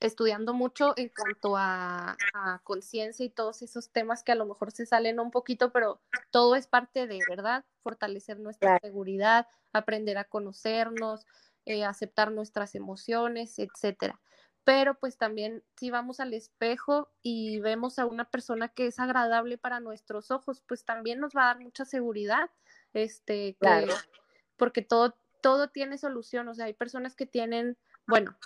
[0.00, 2.16] estudiando mucho en cuanto a,
[2.64, 6.56] conciencia y todos esos temas que a lo mejor se salen un poquito, pero todo
[6.56, 7.64] es parte de, ¿verdad?
[7.82, 11.26] Fortalecer nuestra seguridad, aprender a conocernos,
[11.64, 14.20] eh, aceptar nuestras emociones, etcétera.
[14.64, 19.58] Pero pues también si vamos al espejo y vemos a una persona que es agradable
[19.58, 22.50] para nuestros ojos, pues también nos va a dar mucha seguridad,
[22.94, 23.56] este,
[24.56, 27.76] porque todo, todo tiene solución, o sea, hay personas que tienen,
[28.06, 28.36] bueno,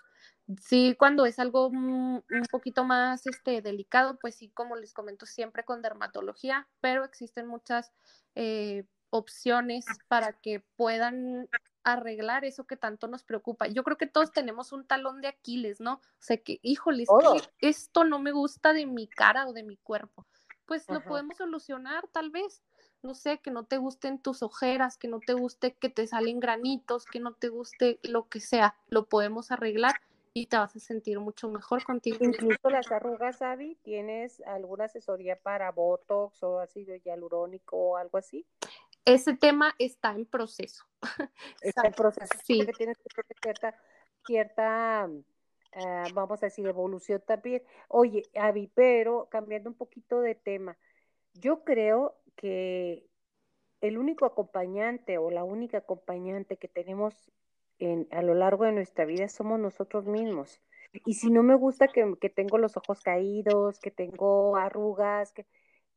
[0.56, 5.64] Sí, cuando es algo un poquito más este, delicado, pues sí, como les comento siempre
[5.64, 7.92] con dermatología, pero existen muchas
[8.34, 11.48] eh, opciones para que puedan
[11.84, 13.66] arreglar eso que tanto nos preocupa.
[13.66, 15.94] Yo creo que todos tenemos un talón de Aquiles, ¿no?
[15.94, 17.04] O sea, que, híjole,
[17.60, 20.26] esto no me gusta de mi cara o de mi cuerpo.
[20.64, 22.62] Pues lo podemos solucionar tal vez.
[23.02, 26.40] No sé, que no te gusten tus ojeras, que no te guste que te salen
[26.40, 30.00] granitos, que no te guste lo que sea, lo podemos arreglar
[30.38, 32.18] y te vas a sentir mucho mejor contigo.
[32.20, 38.46] Incluso las arrugas, Abby, ¿tienes alguna asesoría para Botox o ácido hialurónico o algo así?
[39.04, 40.84] Ese tema está en proceso.
[41.62, 42.28] Está en proceso.
[42.44, 42.58] Sí.
[42.58, 43.74] Porque tienes que tener cierta,
[44.26, 45.08] cierta
[45.72, 47.62] ah, vamos a decir, evolución también.
[47.88, 50.76] Oye, Abby, pero cambiando un poquito de tema,
[51.34, 53.08] yo creo que
[53.80, 57.14] el único acompañante o la única acompañante que tenemos
[58.10, 60.60] a lo largo de nuestra vida somos nosotros mismos.
[61.04, 65.46] Y si no me gusta que, tengo los ojos caídos, que tengo arrugas, que,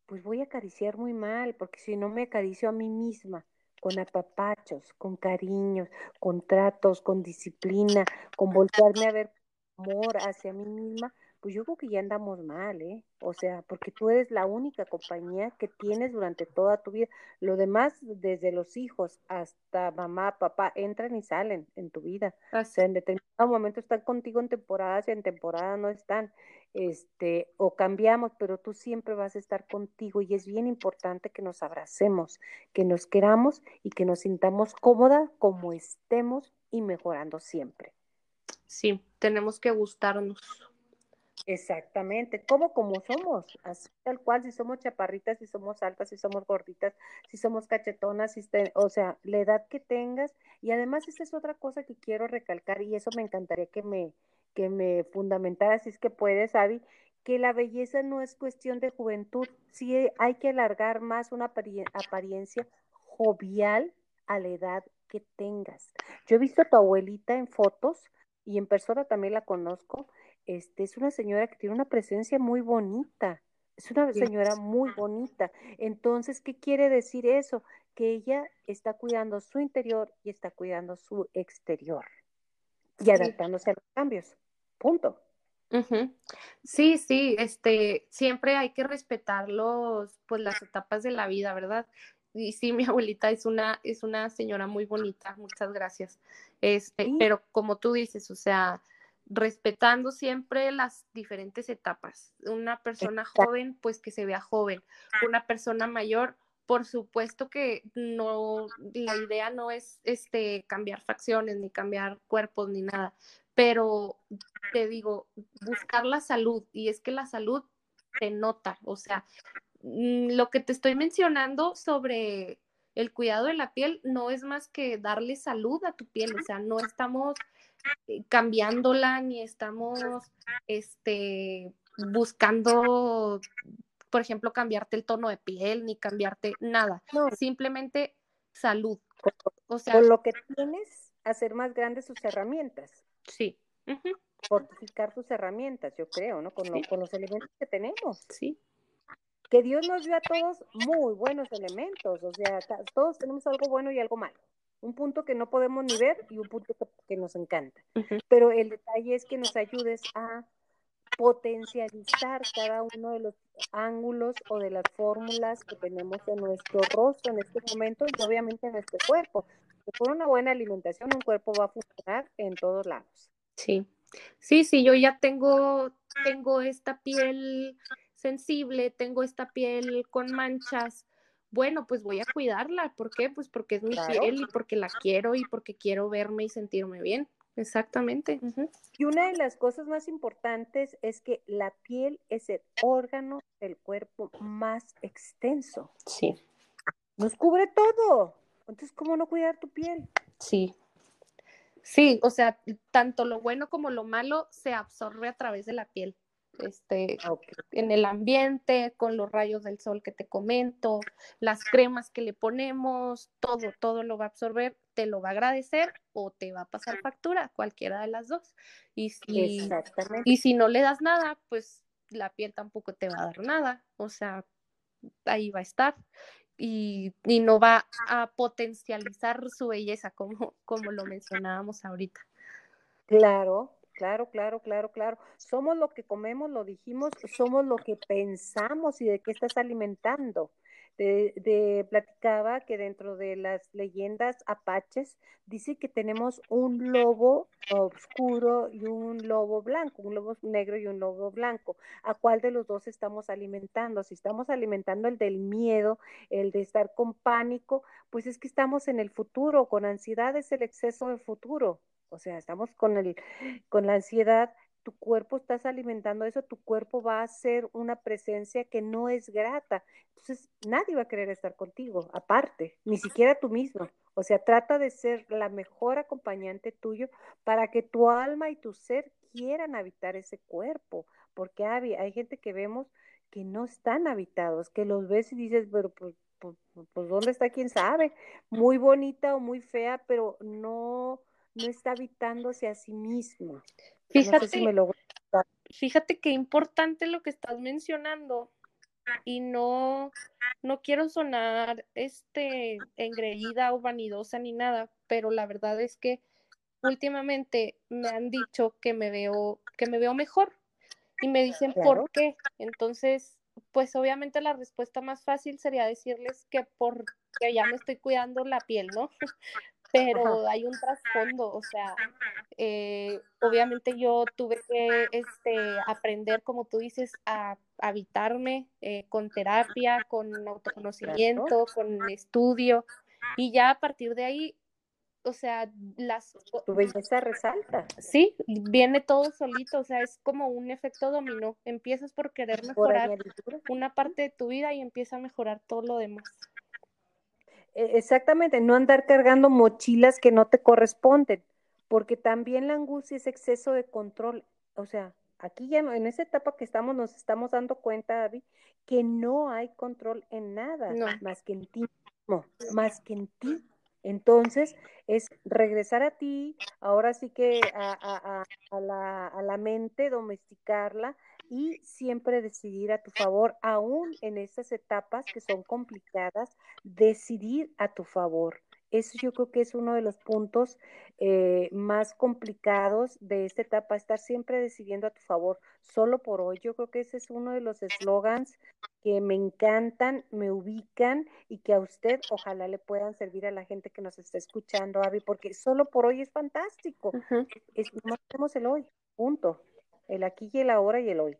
[0.05, 3.45] pues voy a acariciar muy mal, porque si no me acaricio a mí misma,
[3.79, 8.05] con apapachos, con cariños, con tratos, con disciplina,
[8.35, 9.31] con voltearme a ver
[9.77, 13.03] amor hacia mí misma, pues yo creo que ya andamos mal, ¿eh?
[13.19, 17.07] O sea, porque tú eres la única compañía que tienes durante toda tu vida.
[17.39, 22.35] Lo demás, desde los hijos hasta mamá, papá, entran y salen en tu vida.
[22.53, 26.31] O sea, en determinado momento están contigo en temporadas y en temporada no están.
[26.73, 31.41] Este, o cambiamos, pero tú siempre vas a estar contigo y es bien importante que
[31.41, 32.39] nos abracemos,
[32.71, 37.93] que nos queramos y que nos sintamos cómoda como estemos y mejorando siempre.
[38.67, 40.39] Sí, tenemos que gustarnos.
[41.47, 46.45] Exactamente, como como somos, así tal cual, si somos chaparritas, si somos altas, si somos
[46.45, 46.93] gorditas,
[47.29, 51.55] si somos cachetonas, si o sea, la edad que tengas, y además esa es otra
[51.55, 54.13] cosa que quiero recalcar, y eso me encantaría que me,
[54.53, 56.81] que me fundamentaras, si es que puedes, Avi,
[57.23, 62.67] que la belleza no es cuestión de juventud, sí hay que alargar más una apariencia
[62.93, 63.91] jovial
[64.27, 65.91] a la edad que tengas.
[66.27, 68.03] Yo he visto a tu abuelita en fotos
[68.45, 70.07] y en persona también la conozco,
[70.45, 73.41] este, es una señora que tiene una presencia muy bonita,
[73.77, 75.51] es una señora muy bonita.
[75.77, 77.63] Entonces, ¿qué quiere decir eso?
[77.95, 82.05] Que ella está cuidando su interior y está cuidando su exterior
[82.99, 84.35] y adaptándose a los cambios.
[84.77, 85.19] Punto.
[86.63, 91.87] Sí, sí, este, siempre hay que respetar los, pues las etapas de la vida, ¿verdad?
[92.33, 96.19] Y sí, mi abuelita es una, es una señora muy bonita, muchas gracias.
[96.61, 98.81] Este, pero como tú dices, o sea,
[99.25, 102.33] respetando siempre las diferentes etapas.
[102.43, 104.83] Una persona joven, pues que se vea joven.
[105.25, 111.69] Una persona mayor, por supuesto que no, la idea no es este cambiar facciones, ni
[111.69, 113.13] cambiar cuerpos, ni nada.
[113.55, 114.17] Pero
[114.73, 115.27] te digo,
[115.65, 117.63] buscar la salud, y es que la salud
[118.19, 119.25] se nota, o sea,
[119.81, 122.59] mm, lo que te estoy mencionando sobre
[122.95, 126.43] el cuidado de la piel no es más que darle salud a tu piel, o
[126.43, 127.35] sea, no estamos
[128.29, 129.99] cambiándola ni estamos
[130.67, 133.39] este, buscando,
[134.09, 137.03] por ejemplo, cambiarte el tono de piel ni cambiarte nada.
[137.37, 138.15] Simplemente
[138.51, 138.99] salud.
[139.67, 143.03] O sea, con lo que tienes, hacer más grandes sus herramientas.
[143.27, 143.57] Sí.
[144.47, 146.51] Fortificar sus herramientas, yo creo, ¿no?
[146.53, 148.25] Con, con los elementos que tenemos.
[148.29, 148.59] Sí
[149.51, 152.59] que Dios nos dio a todos muy buenos elementos, o sea,
[152.93, 154.39] todos tenemos algo bueno y algo malo,
[154.81, 156.75] un punto que no podemos ni ver y un punto
[157.07, 157.81] que, nos encanta.
[158.27, 160.43] Pero el detalle es que nos ayudes a
[161.17, 163.35] potencializar cada uno de los
[163.71, 168.67] ángulos o de las fórmulas que tenemos en nuestro rostro en este momento y obviamente
[168.67, 169.45] en nuestro cuerpo.
[169.97, 173.29] con una buena alimentación un cuerpo va a funcionar en todos lados.
[173.55, 173.85] Sí,
[174.39, 175.91] sí, sí, yo ya tengo,
[176.23, 177.77] tengo esta piel
[178.15, 181.05] sensible, tengo esta piel con manchas,
[181.51, 182.93] bueno, pues voy a cuidarla.
[182.95, 183.29] ¿Por qué?
[183.29, 187.01] Pues porque es mi piel y porque la quiero y porque quiero verme y sentirme
[187.01, 187.27] bien.
[187.57, 188.39] Exactamente.
[188.97, 193.77] Y una de las cosas más importantes es que la piel es el órgano del
[193.77, 195.91] cuerpo más extenso.
[196.05, 196.41] Sí.
[197.17, 198.35] Nos cubre todo.
[198.61, 200.07] Entonces, ¿cómo no cuidar tu piel?
[200.39, 200.75] Sí.
[201.83, 202.59] Sí, o sea,
[202.91, 206.15] tanto lo bueno como lo malo se absorbe a través de la piel
[206.59, 207.17] este,
[207.71, 210.99] en el ambiente, con los rayos del sol que te comento,
[211.39, 215.31] las cremas que le ponemos, todo, todo lo va a absorber, te lo va a
[215.31, 218.53] agradecer o te va a pasar factura, cualquiera de las dos.
[218.95, 219.69] Y si,
[220.25, 223.83] y si no le das nada, pues la piel tampoco te va a dar nada,
[223.97, 224.45] o sea,
[225.25, 225.95] ahí va a estar.
[226.57, 232.21] Y, y no va a potencializar su belleza, como, como lo mencionábamos ahorita.
[233.07, 235.19] Claro, Claro, claro, claro, claro.
[235.37, 240.49] Somos lo que comemos, lo dijimos, somos lo que pensamos y de qué estás alimentando.
[240.97, 248.87] De, platicaba que dentro de las leyendas apaches dice que tenemos un lobo oscuro y
[248.87, 251.77] un lobo blanco, un lobo negro y un lobo blanco.
[252.01, 254.01] ¿A cuál de los dos estamos alimentando?
[254.01, 255.99] Si estamos alimentando el del miedo,
[256.31, 260.51] el de estar con pánico, pues es que estamos en el futuro, con ansiedad es
[260.51, 261.81] el exceso de futuro.
[262.11, 263.15] O sea, estamos con, el,
[263.69, 264.53] con la ansiedad,
[264.83, 269.29] tu cuerpo estás alimentando eso, tu cuerpo va a ser una presencia que no es
[269.29, 269.83] grata.
[270.09, 273.89] Entonces, nadie va a querer estar contigo, aparte, ni siquiera tú mismo.
[274.13, 277.09] O sea, trata de ser la mejor acompañante tuyo
[277.43, 282.37] para que tu alma y tu ser quieran habitar ese cuerpo, porque hay, hay gente
[282.37, 282.87] que vemos
[283.29, 286.57] que no están habitados, que los ves y dices, pero pues, pues,
[286.91, 287.49] pues ¿dónde está?
[287.49, 288.13] ¿Quién sabe?
[288.49, 291.21] Muy bonita o muy fea, pero no,
[291.53, 293.61] no está habitándose a sí mismo.
[294.09, 294.63] Fíjate,
[295.69, 298.51] fíjate qué importante lo que estás mencionando
[299.25, 300.11] y no,
[300.61, 306.21] no quiero sonar este engreída o vanidosa ni nada, pero la verdad es que
[306.81, 310.53] últimamente me han dicho que me veo, que me veo mejor
[311.21, 312.35] y me dicen por qué.
[312.57, 313.37] Entonces,
[313.71, 317.13] pues obviamente la respuesta más fácil sería decirles que porque
[317.53, 319.09] ya me estoy cuidando la piel, ¿no?
[319.91, 321.95] pero hay un trasfondo, o sea,
[322.57, 330.05] eh, obviamente yo tuve que este, aprender, como tú dices, a habitarme eh, con terapia,
[330.07, 332.85] con autoconocimiento, con estudio,
[333.37, 334.55] y ya a partir de ahí,
[335.23, 336.35] o sea, las...
[336.65, 337.85] Tu belleza resalta.
[337.99, 341.57] Sí, viene todo solito, o sea, es como un efecto dominó.
[341.63, 343.11] Empiezas por querer mejorar
[343.69, 346.23] una parte de tu vida y empieza a mejorar todo lo demás.
[347.73, 351.43] E, exactamente, no andar cargando mochilas que no te corresponden,
[351.87, 354.43] porque también la angustia es exceso de control.
[354.75, 358.43] O sea, aquí ya en esa etapa que estamos nos estamos dando cuenta, David,
[358.85, 361.85] que no hay control en nada más que en ti
[362.73, 363.63] más que en ti.
[364.03, 371.15] Entonces, es regresar a ti, ahora sí que a, la, a la mente, domesticarla,
[371.51, 377.93] y siempre decidir a tu favor, aún en estas etapas que son complicadas, decidir a
[377.93, 378.61] tu favor.
[378.89, 380.77] Eso yo creo que es uno de los puntos
[381.17, 386.57] eh, más complicados de esta etapa, estar siempre decidiendo a tu favor, solo por hoy.
[386.61, 388.57] Yo creo que ese es uno de los eslogans
[389.01, 393.65] que me encantan, me ubican y que a usted ojalá le puedan servir a la
[393.65, 397.11] gente que nos está escuchando, Avi, porque solo por hoy es fantástico.
[397.73, 398.85] es, no tenemos el hoy,
[399.17, 399.61] punto
[400.11, 401.37] el aquí y el ahora y el hoy.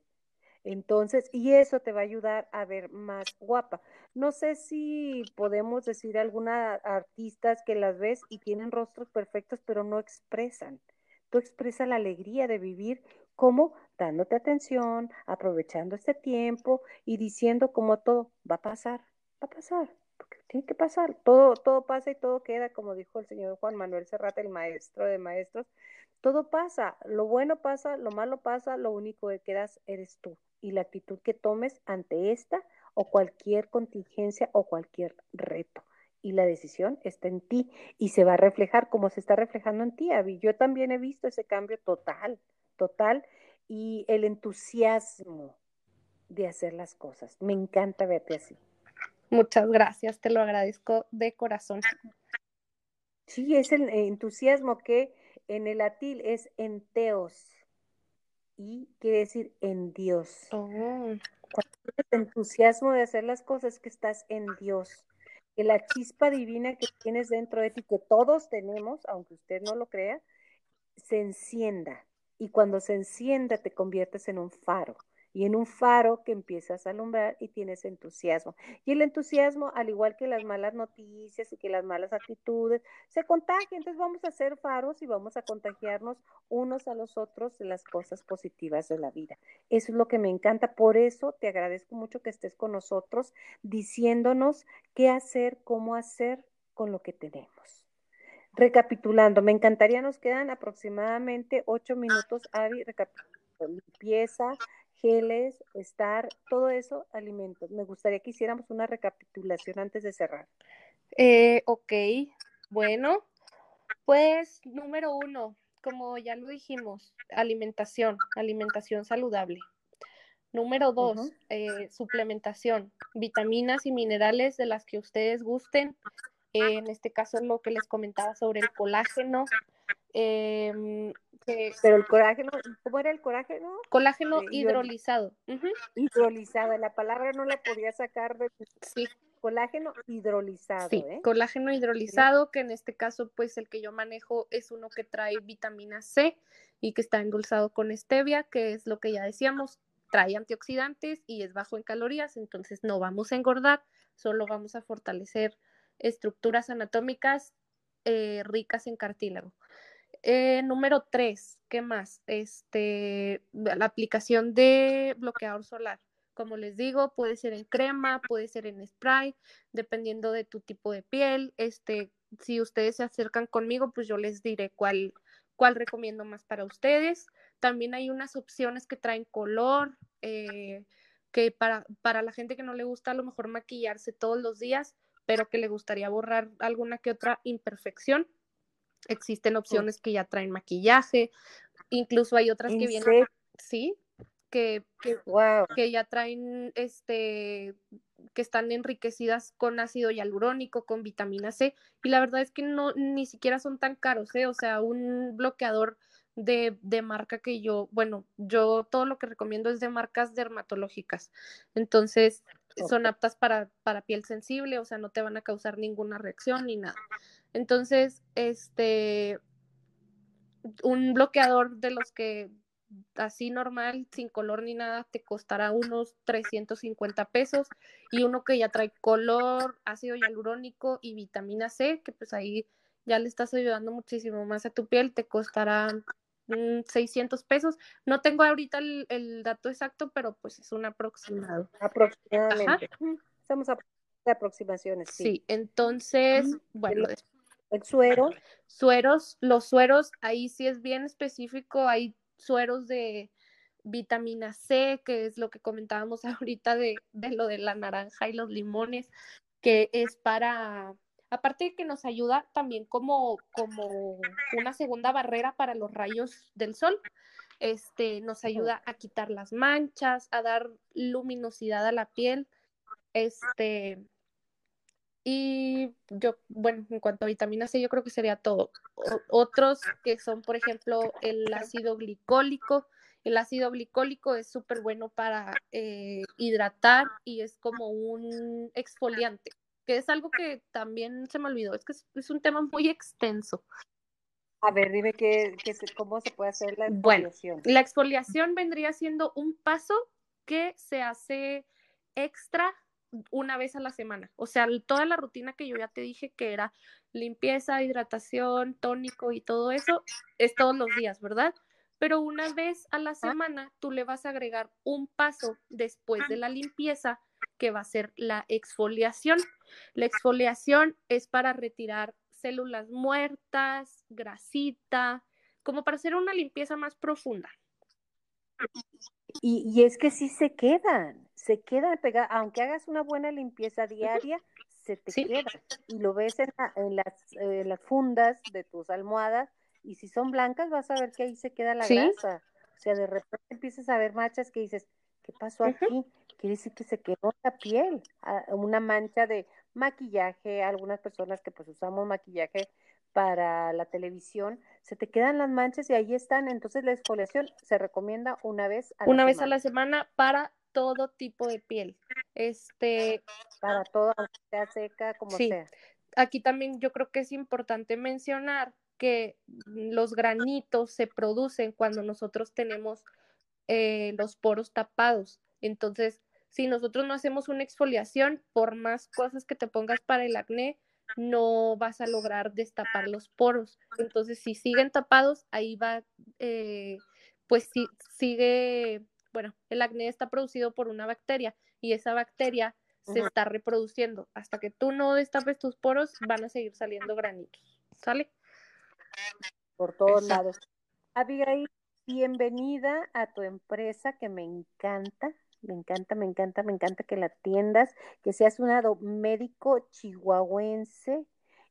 [0.63, 3.81] Entonces, y eso te va a ayudar a ver más guapa.
[4.13, 9.83] No sé si podemos decir algunas artistas que las ves y tienen rostros perfectos, pero
[9.83, 10.79] no expresan.
[11.29, 13.01] Tú expresas la alegría de vivir
[13.35, 19.01] como dándote atención, aprovechando este tiempo y diciendo como todo va a pasar,
[19.41, 19.89] va a pasar,
[20.51, 24.05] tiene que pasar, todo, todo pasa y todo queda, como dijo el señor Juan Manuel
[24.05, 25.65] Serrata, el maestro de maestros,
[26.19, 30.71] todo pasa, lo bueno pasa, lo malo pasa, lo único que quedas eres tú y
[30.71, 32.61] la actitud que tomes ante esta
[32.95, 35.83] o cualquier contingencia o cualquier reto.
[36.21, 39.85] Y la decisión está en ti y se va a reflejar como se está reflejando
[39.85, 40.37] en ti, Abby.
[40.39, 42.39] Yo también he visto ese cambio total,
[42.75, 43.25] total,
[43.69, 45.55] y el entusiasmo
[46.27, 47.37] de hacer las cosas.
[47.39, 48.57] Me encanta verte así.
[49.31, 51.79] Muchas gracias, te lo agradezco de corazón.
[53.27, 55.15] Sí, es el entusiasmo que
[55.47, 57.47] en el latín es enteos
[58.57, 60.49] y quiere decir en Dios.
[60.51, 60.67] Oh.
[60.67, 65.05] Cuando tienes entusiasmo de hacer las cosas que estás en Dios,
[65.55, 69.75] que la chispa divina que tienes dentro de ti, que todos tenemos, aunque usted no
[69.75, 70.21] lo crea,
[70.97, 72.05] se encienda.
[72.37, 74.97] Y cuando se encienda te conviertes en un faro
[75.33, 78.55] y en un faro que empiezas a alumbrar y tienes entusiasmo.
[78.85, 83.23] Y el entusiasmo, al igual que las malas noticias y que las malas actitudes, se
[83.23, 83.77] contagia.
[83.77, 86.17] Entonces vamos a ser faros y vamos a contagiarnos
[86.49, 89.37] unos a los otros de las cosas positivas de la vida.
[89.69, 90.75] Eso es lo que me encanta.
[90.75, 96.91] Por eso te agradezco mucho que estés con nosotros diciéndonos qué hacer, cómo hacer con
[96.91, 97.85] lo que tenemos.
[98.53, 104.53] Recapitulando, me encantaría, nos quedan aproximadamente ocho minutos, Avi, recapitulando, limpieza,
[105.01, 107.71] geles, estar, todo eso, alimentos.
[107.71, 110.47] Me gustaría que hiciéramos una recapitulación antes de cerrar.
[111.17, 111.93] Eh, ok,
[112.69, 113.25] bueno,
[114.05, 119.59] pues número uno, como ya lo dijimos, alimentación, alimentación saludable.
[120.53, 125.95] Número dos, eh, suplementación, vitaminas y minerales de las que ustedes gusten.
[126.53, 129.45] en este caso, lo que les comentaba sobre el colágeno,
[130.13, 131.13] eh,
[131.45, 132.51] pero el colágeno,
[132.83, 133.77] ¿cómo era el colágeno?
[133.89, 135.33] Colágeno hidrolizado.
[135.95, 138.49] Hidrolizado, la palabra no la podía sacar de
[138.81, 139.07] sí.
[139.39, 140.89] colágeno hidrolizado.
[140.89, 141.21] Sí, ¿eh?
[141.23, 145.37] colágeno hidrolizado, que en este caso, pues el que yo manejo es uno que trae
[145.41, 146.37] vitamina C
[146.79, 149.79] y que está endulzado con stevia, que es lo que ya decíamos,
[150.11, 153.83] trae antioxidantes y es bajo en calorías, entonces no vamos a engordar,
[154.15, 155.57] solo vamos a fortalecer
[155.97, 157.53] estructuras anatómicas
[158.03, 159.53] eh, ricas en cartílago.
[160.23, 162.21] Eh, número tres, ¿qué más?
[162.27, 165.99] Este, la aplicación de bloqueador solar.
[166.33, 169.35] Como les digo, puede ser en crema, puede ser en spray,
[169.71, 171.53] dependiendo de tu tipo de piel.
[171.57, 175.13] Este, si ustedes se acercan conmigo, pues yo les diré cuál,
[175.55, 177.25] cuál recomiendo más para ustedes.
[177.59, 180.85] También hay unas opciones que traen color, eh,
[181.31, 184.59] que para, para la gente que no le gusta a lo mejor maquillarse todos los
[184.59, 184.95] días,
[185.25, 188.27] pero que le gustaría borrar alguna que otra imperfección
[189.07, 191.31] Existen opciones que ya traen maquillaje,
[191.89, 193.25] incluso hay otras que vienen,
[193.57, 193.95] sí,
[194.51, 194.83] que,
[195.75, 197.73] que, ya traen este
[198.33, 201.73] que están enriquecidas con ácido hialurónico, con vitamina C,
[202.03, 204.45] y la verdad es que no ni siquiera son tan caros, ¿eh?
[204.45, 205.97] o sea, un bloqueador
[206.35, 211.31] de, de, marca que yo, bueno, yo todo lo que recomiendo es de marcas dermatológicas,
[211.73, 212.43] entonces
[212.87, 216.65] son aptas para, para piel sensible, o sea, no te van a causar ninguna reacción
[216.65, 216.95] ni nada.
[217.53, 219.39] Entonces, este,
[220.83, 222.49] un bloqueador de los que
[223.15, 227.67] así normal, sin color ni nada, te costará unos 350 pesos
[228.11, 232.67] y uno que ya trae color, ácido hialurónico y vitamina C, que pues ahí
[233.05, 235.87] ya le estás ayudando muchísimo más a tu piel, te costará
[236.47, 237.77] 600 pesos.
[238.05, 241.69] No tengo ahorita el, dato exacto, pero pues es un aproximado.
[241.79, 242.89] Aproximadamente.
[243.41, 243.77] Estamos a
[244.25, 245.09] aproximaciones.
[245.11, 247.07] Sí, sí entonces, bueno,
[247.71, 248.29] el suero.
[248.67, 253.31] Sueros, los sueros, ahí sí es bien específico, hay sueros de
[253.83, 258.49] vitamina C, que es lo que comentábamos ahorita de, lo de la naranja y los
[258.49, 259.09] limones,
[259.61, 260.93] que es para,
[261.29, 264.19] aparte de que nos ayuda también como, como
[264.57, 266.99] una segunda barrera para los rayos del sol,
[267.59, 272.47] este, nos ayuda a quitar las manchas, a dar luminosidad a la piel,
[273.13, 273.99] este,
[275.23, 278.71] y yo, bueno, en cuanto a vitamina C, yo creo que sería todo.
[279.29, 282.87] otros que son, por ejemplo, el ácido glicólico.
[283.23, 289.51] El ácido glicólico es súper bueno para eh, hidratar y es como un exfoliante,
[289.85, 291.75] que es algo que también se me olvidó.
[291.75, 293.63] Es que es, un tema muy extenso.
[294.61, 295.55] A ver, dime que,
[295.95, 297.61] cómo se puede hacer la exfoliación.
[297.61, 299.93] Bueno, la exfoliación vendría siendo un paso
[300.45, 301.67] que se hace
[302.15, 302.73] extra
[303.29, 304.31] una vez a la semana.
[304.35, 306.73] O sea, toda la rutina que yo ya te dije que era
[307.13, 310.03] limpieza, hidratación, tónico y todo eso,
[310.37, 311.53] es todos los días, ¿verdad?
[311.99, 316.37] Pero una vez a la semana tú le vas a agregar un paso después de
[316.37, 317.19] la limpieza
[317.57, 319.37] que va a ser la exfoliación.
[319.93, 325.23] La exfoliación es para retirar células muertas, grasita,
[325.63, 327.49] como para hacer una limpieza más profunda.
[329.41, 334.41] Y, es que sí se quedan, se quedan pegadas, aunque hagas una buena limpieza diaria,
[334.83, 335.45] se te quedan.
[335.87, 337.31] Y lo ves en, las,
[337.65, 339.49] las, fundas de tus almohadas,
[339.83, 342.41] y si son blancas, vas a ver que ahí se queda la grasa.
[342.75, 344.87] O sea, de repente empiezas a ver manchas que dices,
[345.23, 346.05] ¿qué pasó aquí?
[346.37, 351.51] Quiere decir que se quedó la piel, ah, una mancha de maquillaje, algunas personas que
[351.51, 352.67] pues usamos maquillaje
[353.13, 356.47] para la televisión, se te quedan las manchas y ahí están.
[356.47, 360.53] Entonces la exfoliación se recomienda una vez a la una vez a la semana para
[360.71, 361.97] todo tipo de piel.
[362.35, 363.23] Este
[363.59, 364.13] para todo,
[364.49, 365.49] sea seca como sí.
[365.49, 365.65] sea.
[366.15, 372.53] Aquí también yo creo que es importante mencionar que los granitos se producen cuando nosotros
[372.53, 373.03] tenemos
[373.67, 375.39] eh, los poros tapados.
[375.61, 380.35] Entonces, si nosotros no hacemos una exfoliación, por más cosas que te pongas para el
[380.35, 380.77] acné,
[381.17, 383.79] no vas a lograr destapar los poros.
[383.97, 386.03] Entonces, si siguen tapados, ahí va,
[386.39, 386.97] eh,
[387.47, 387.87] pues si,
[388.17, 389.03] sigue,
[389.33, 394.29] bueno, el acné está producido por una bacteria y esa bacteria se está reproduciendo.
[394.33, 397.79] Hasta que tú no destapes tus poros, van a seguir saliendo granitos.
[397.97, 398.31] ¿Sale?
[399.75, 400.59] Por todos lados.
[401.13, 401.67] Abigail,
[402.05, 405.33] bienvenida a tu empresa que me encanta.
[405.61, 407.93] Me encanta, me encanta, me encanta que la atiendas,
[408.23, 411.25] que seas un médico chihuahuense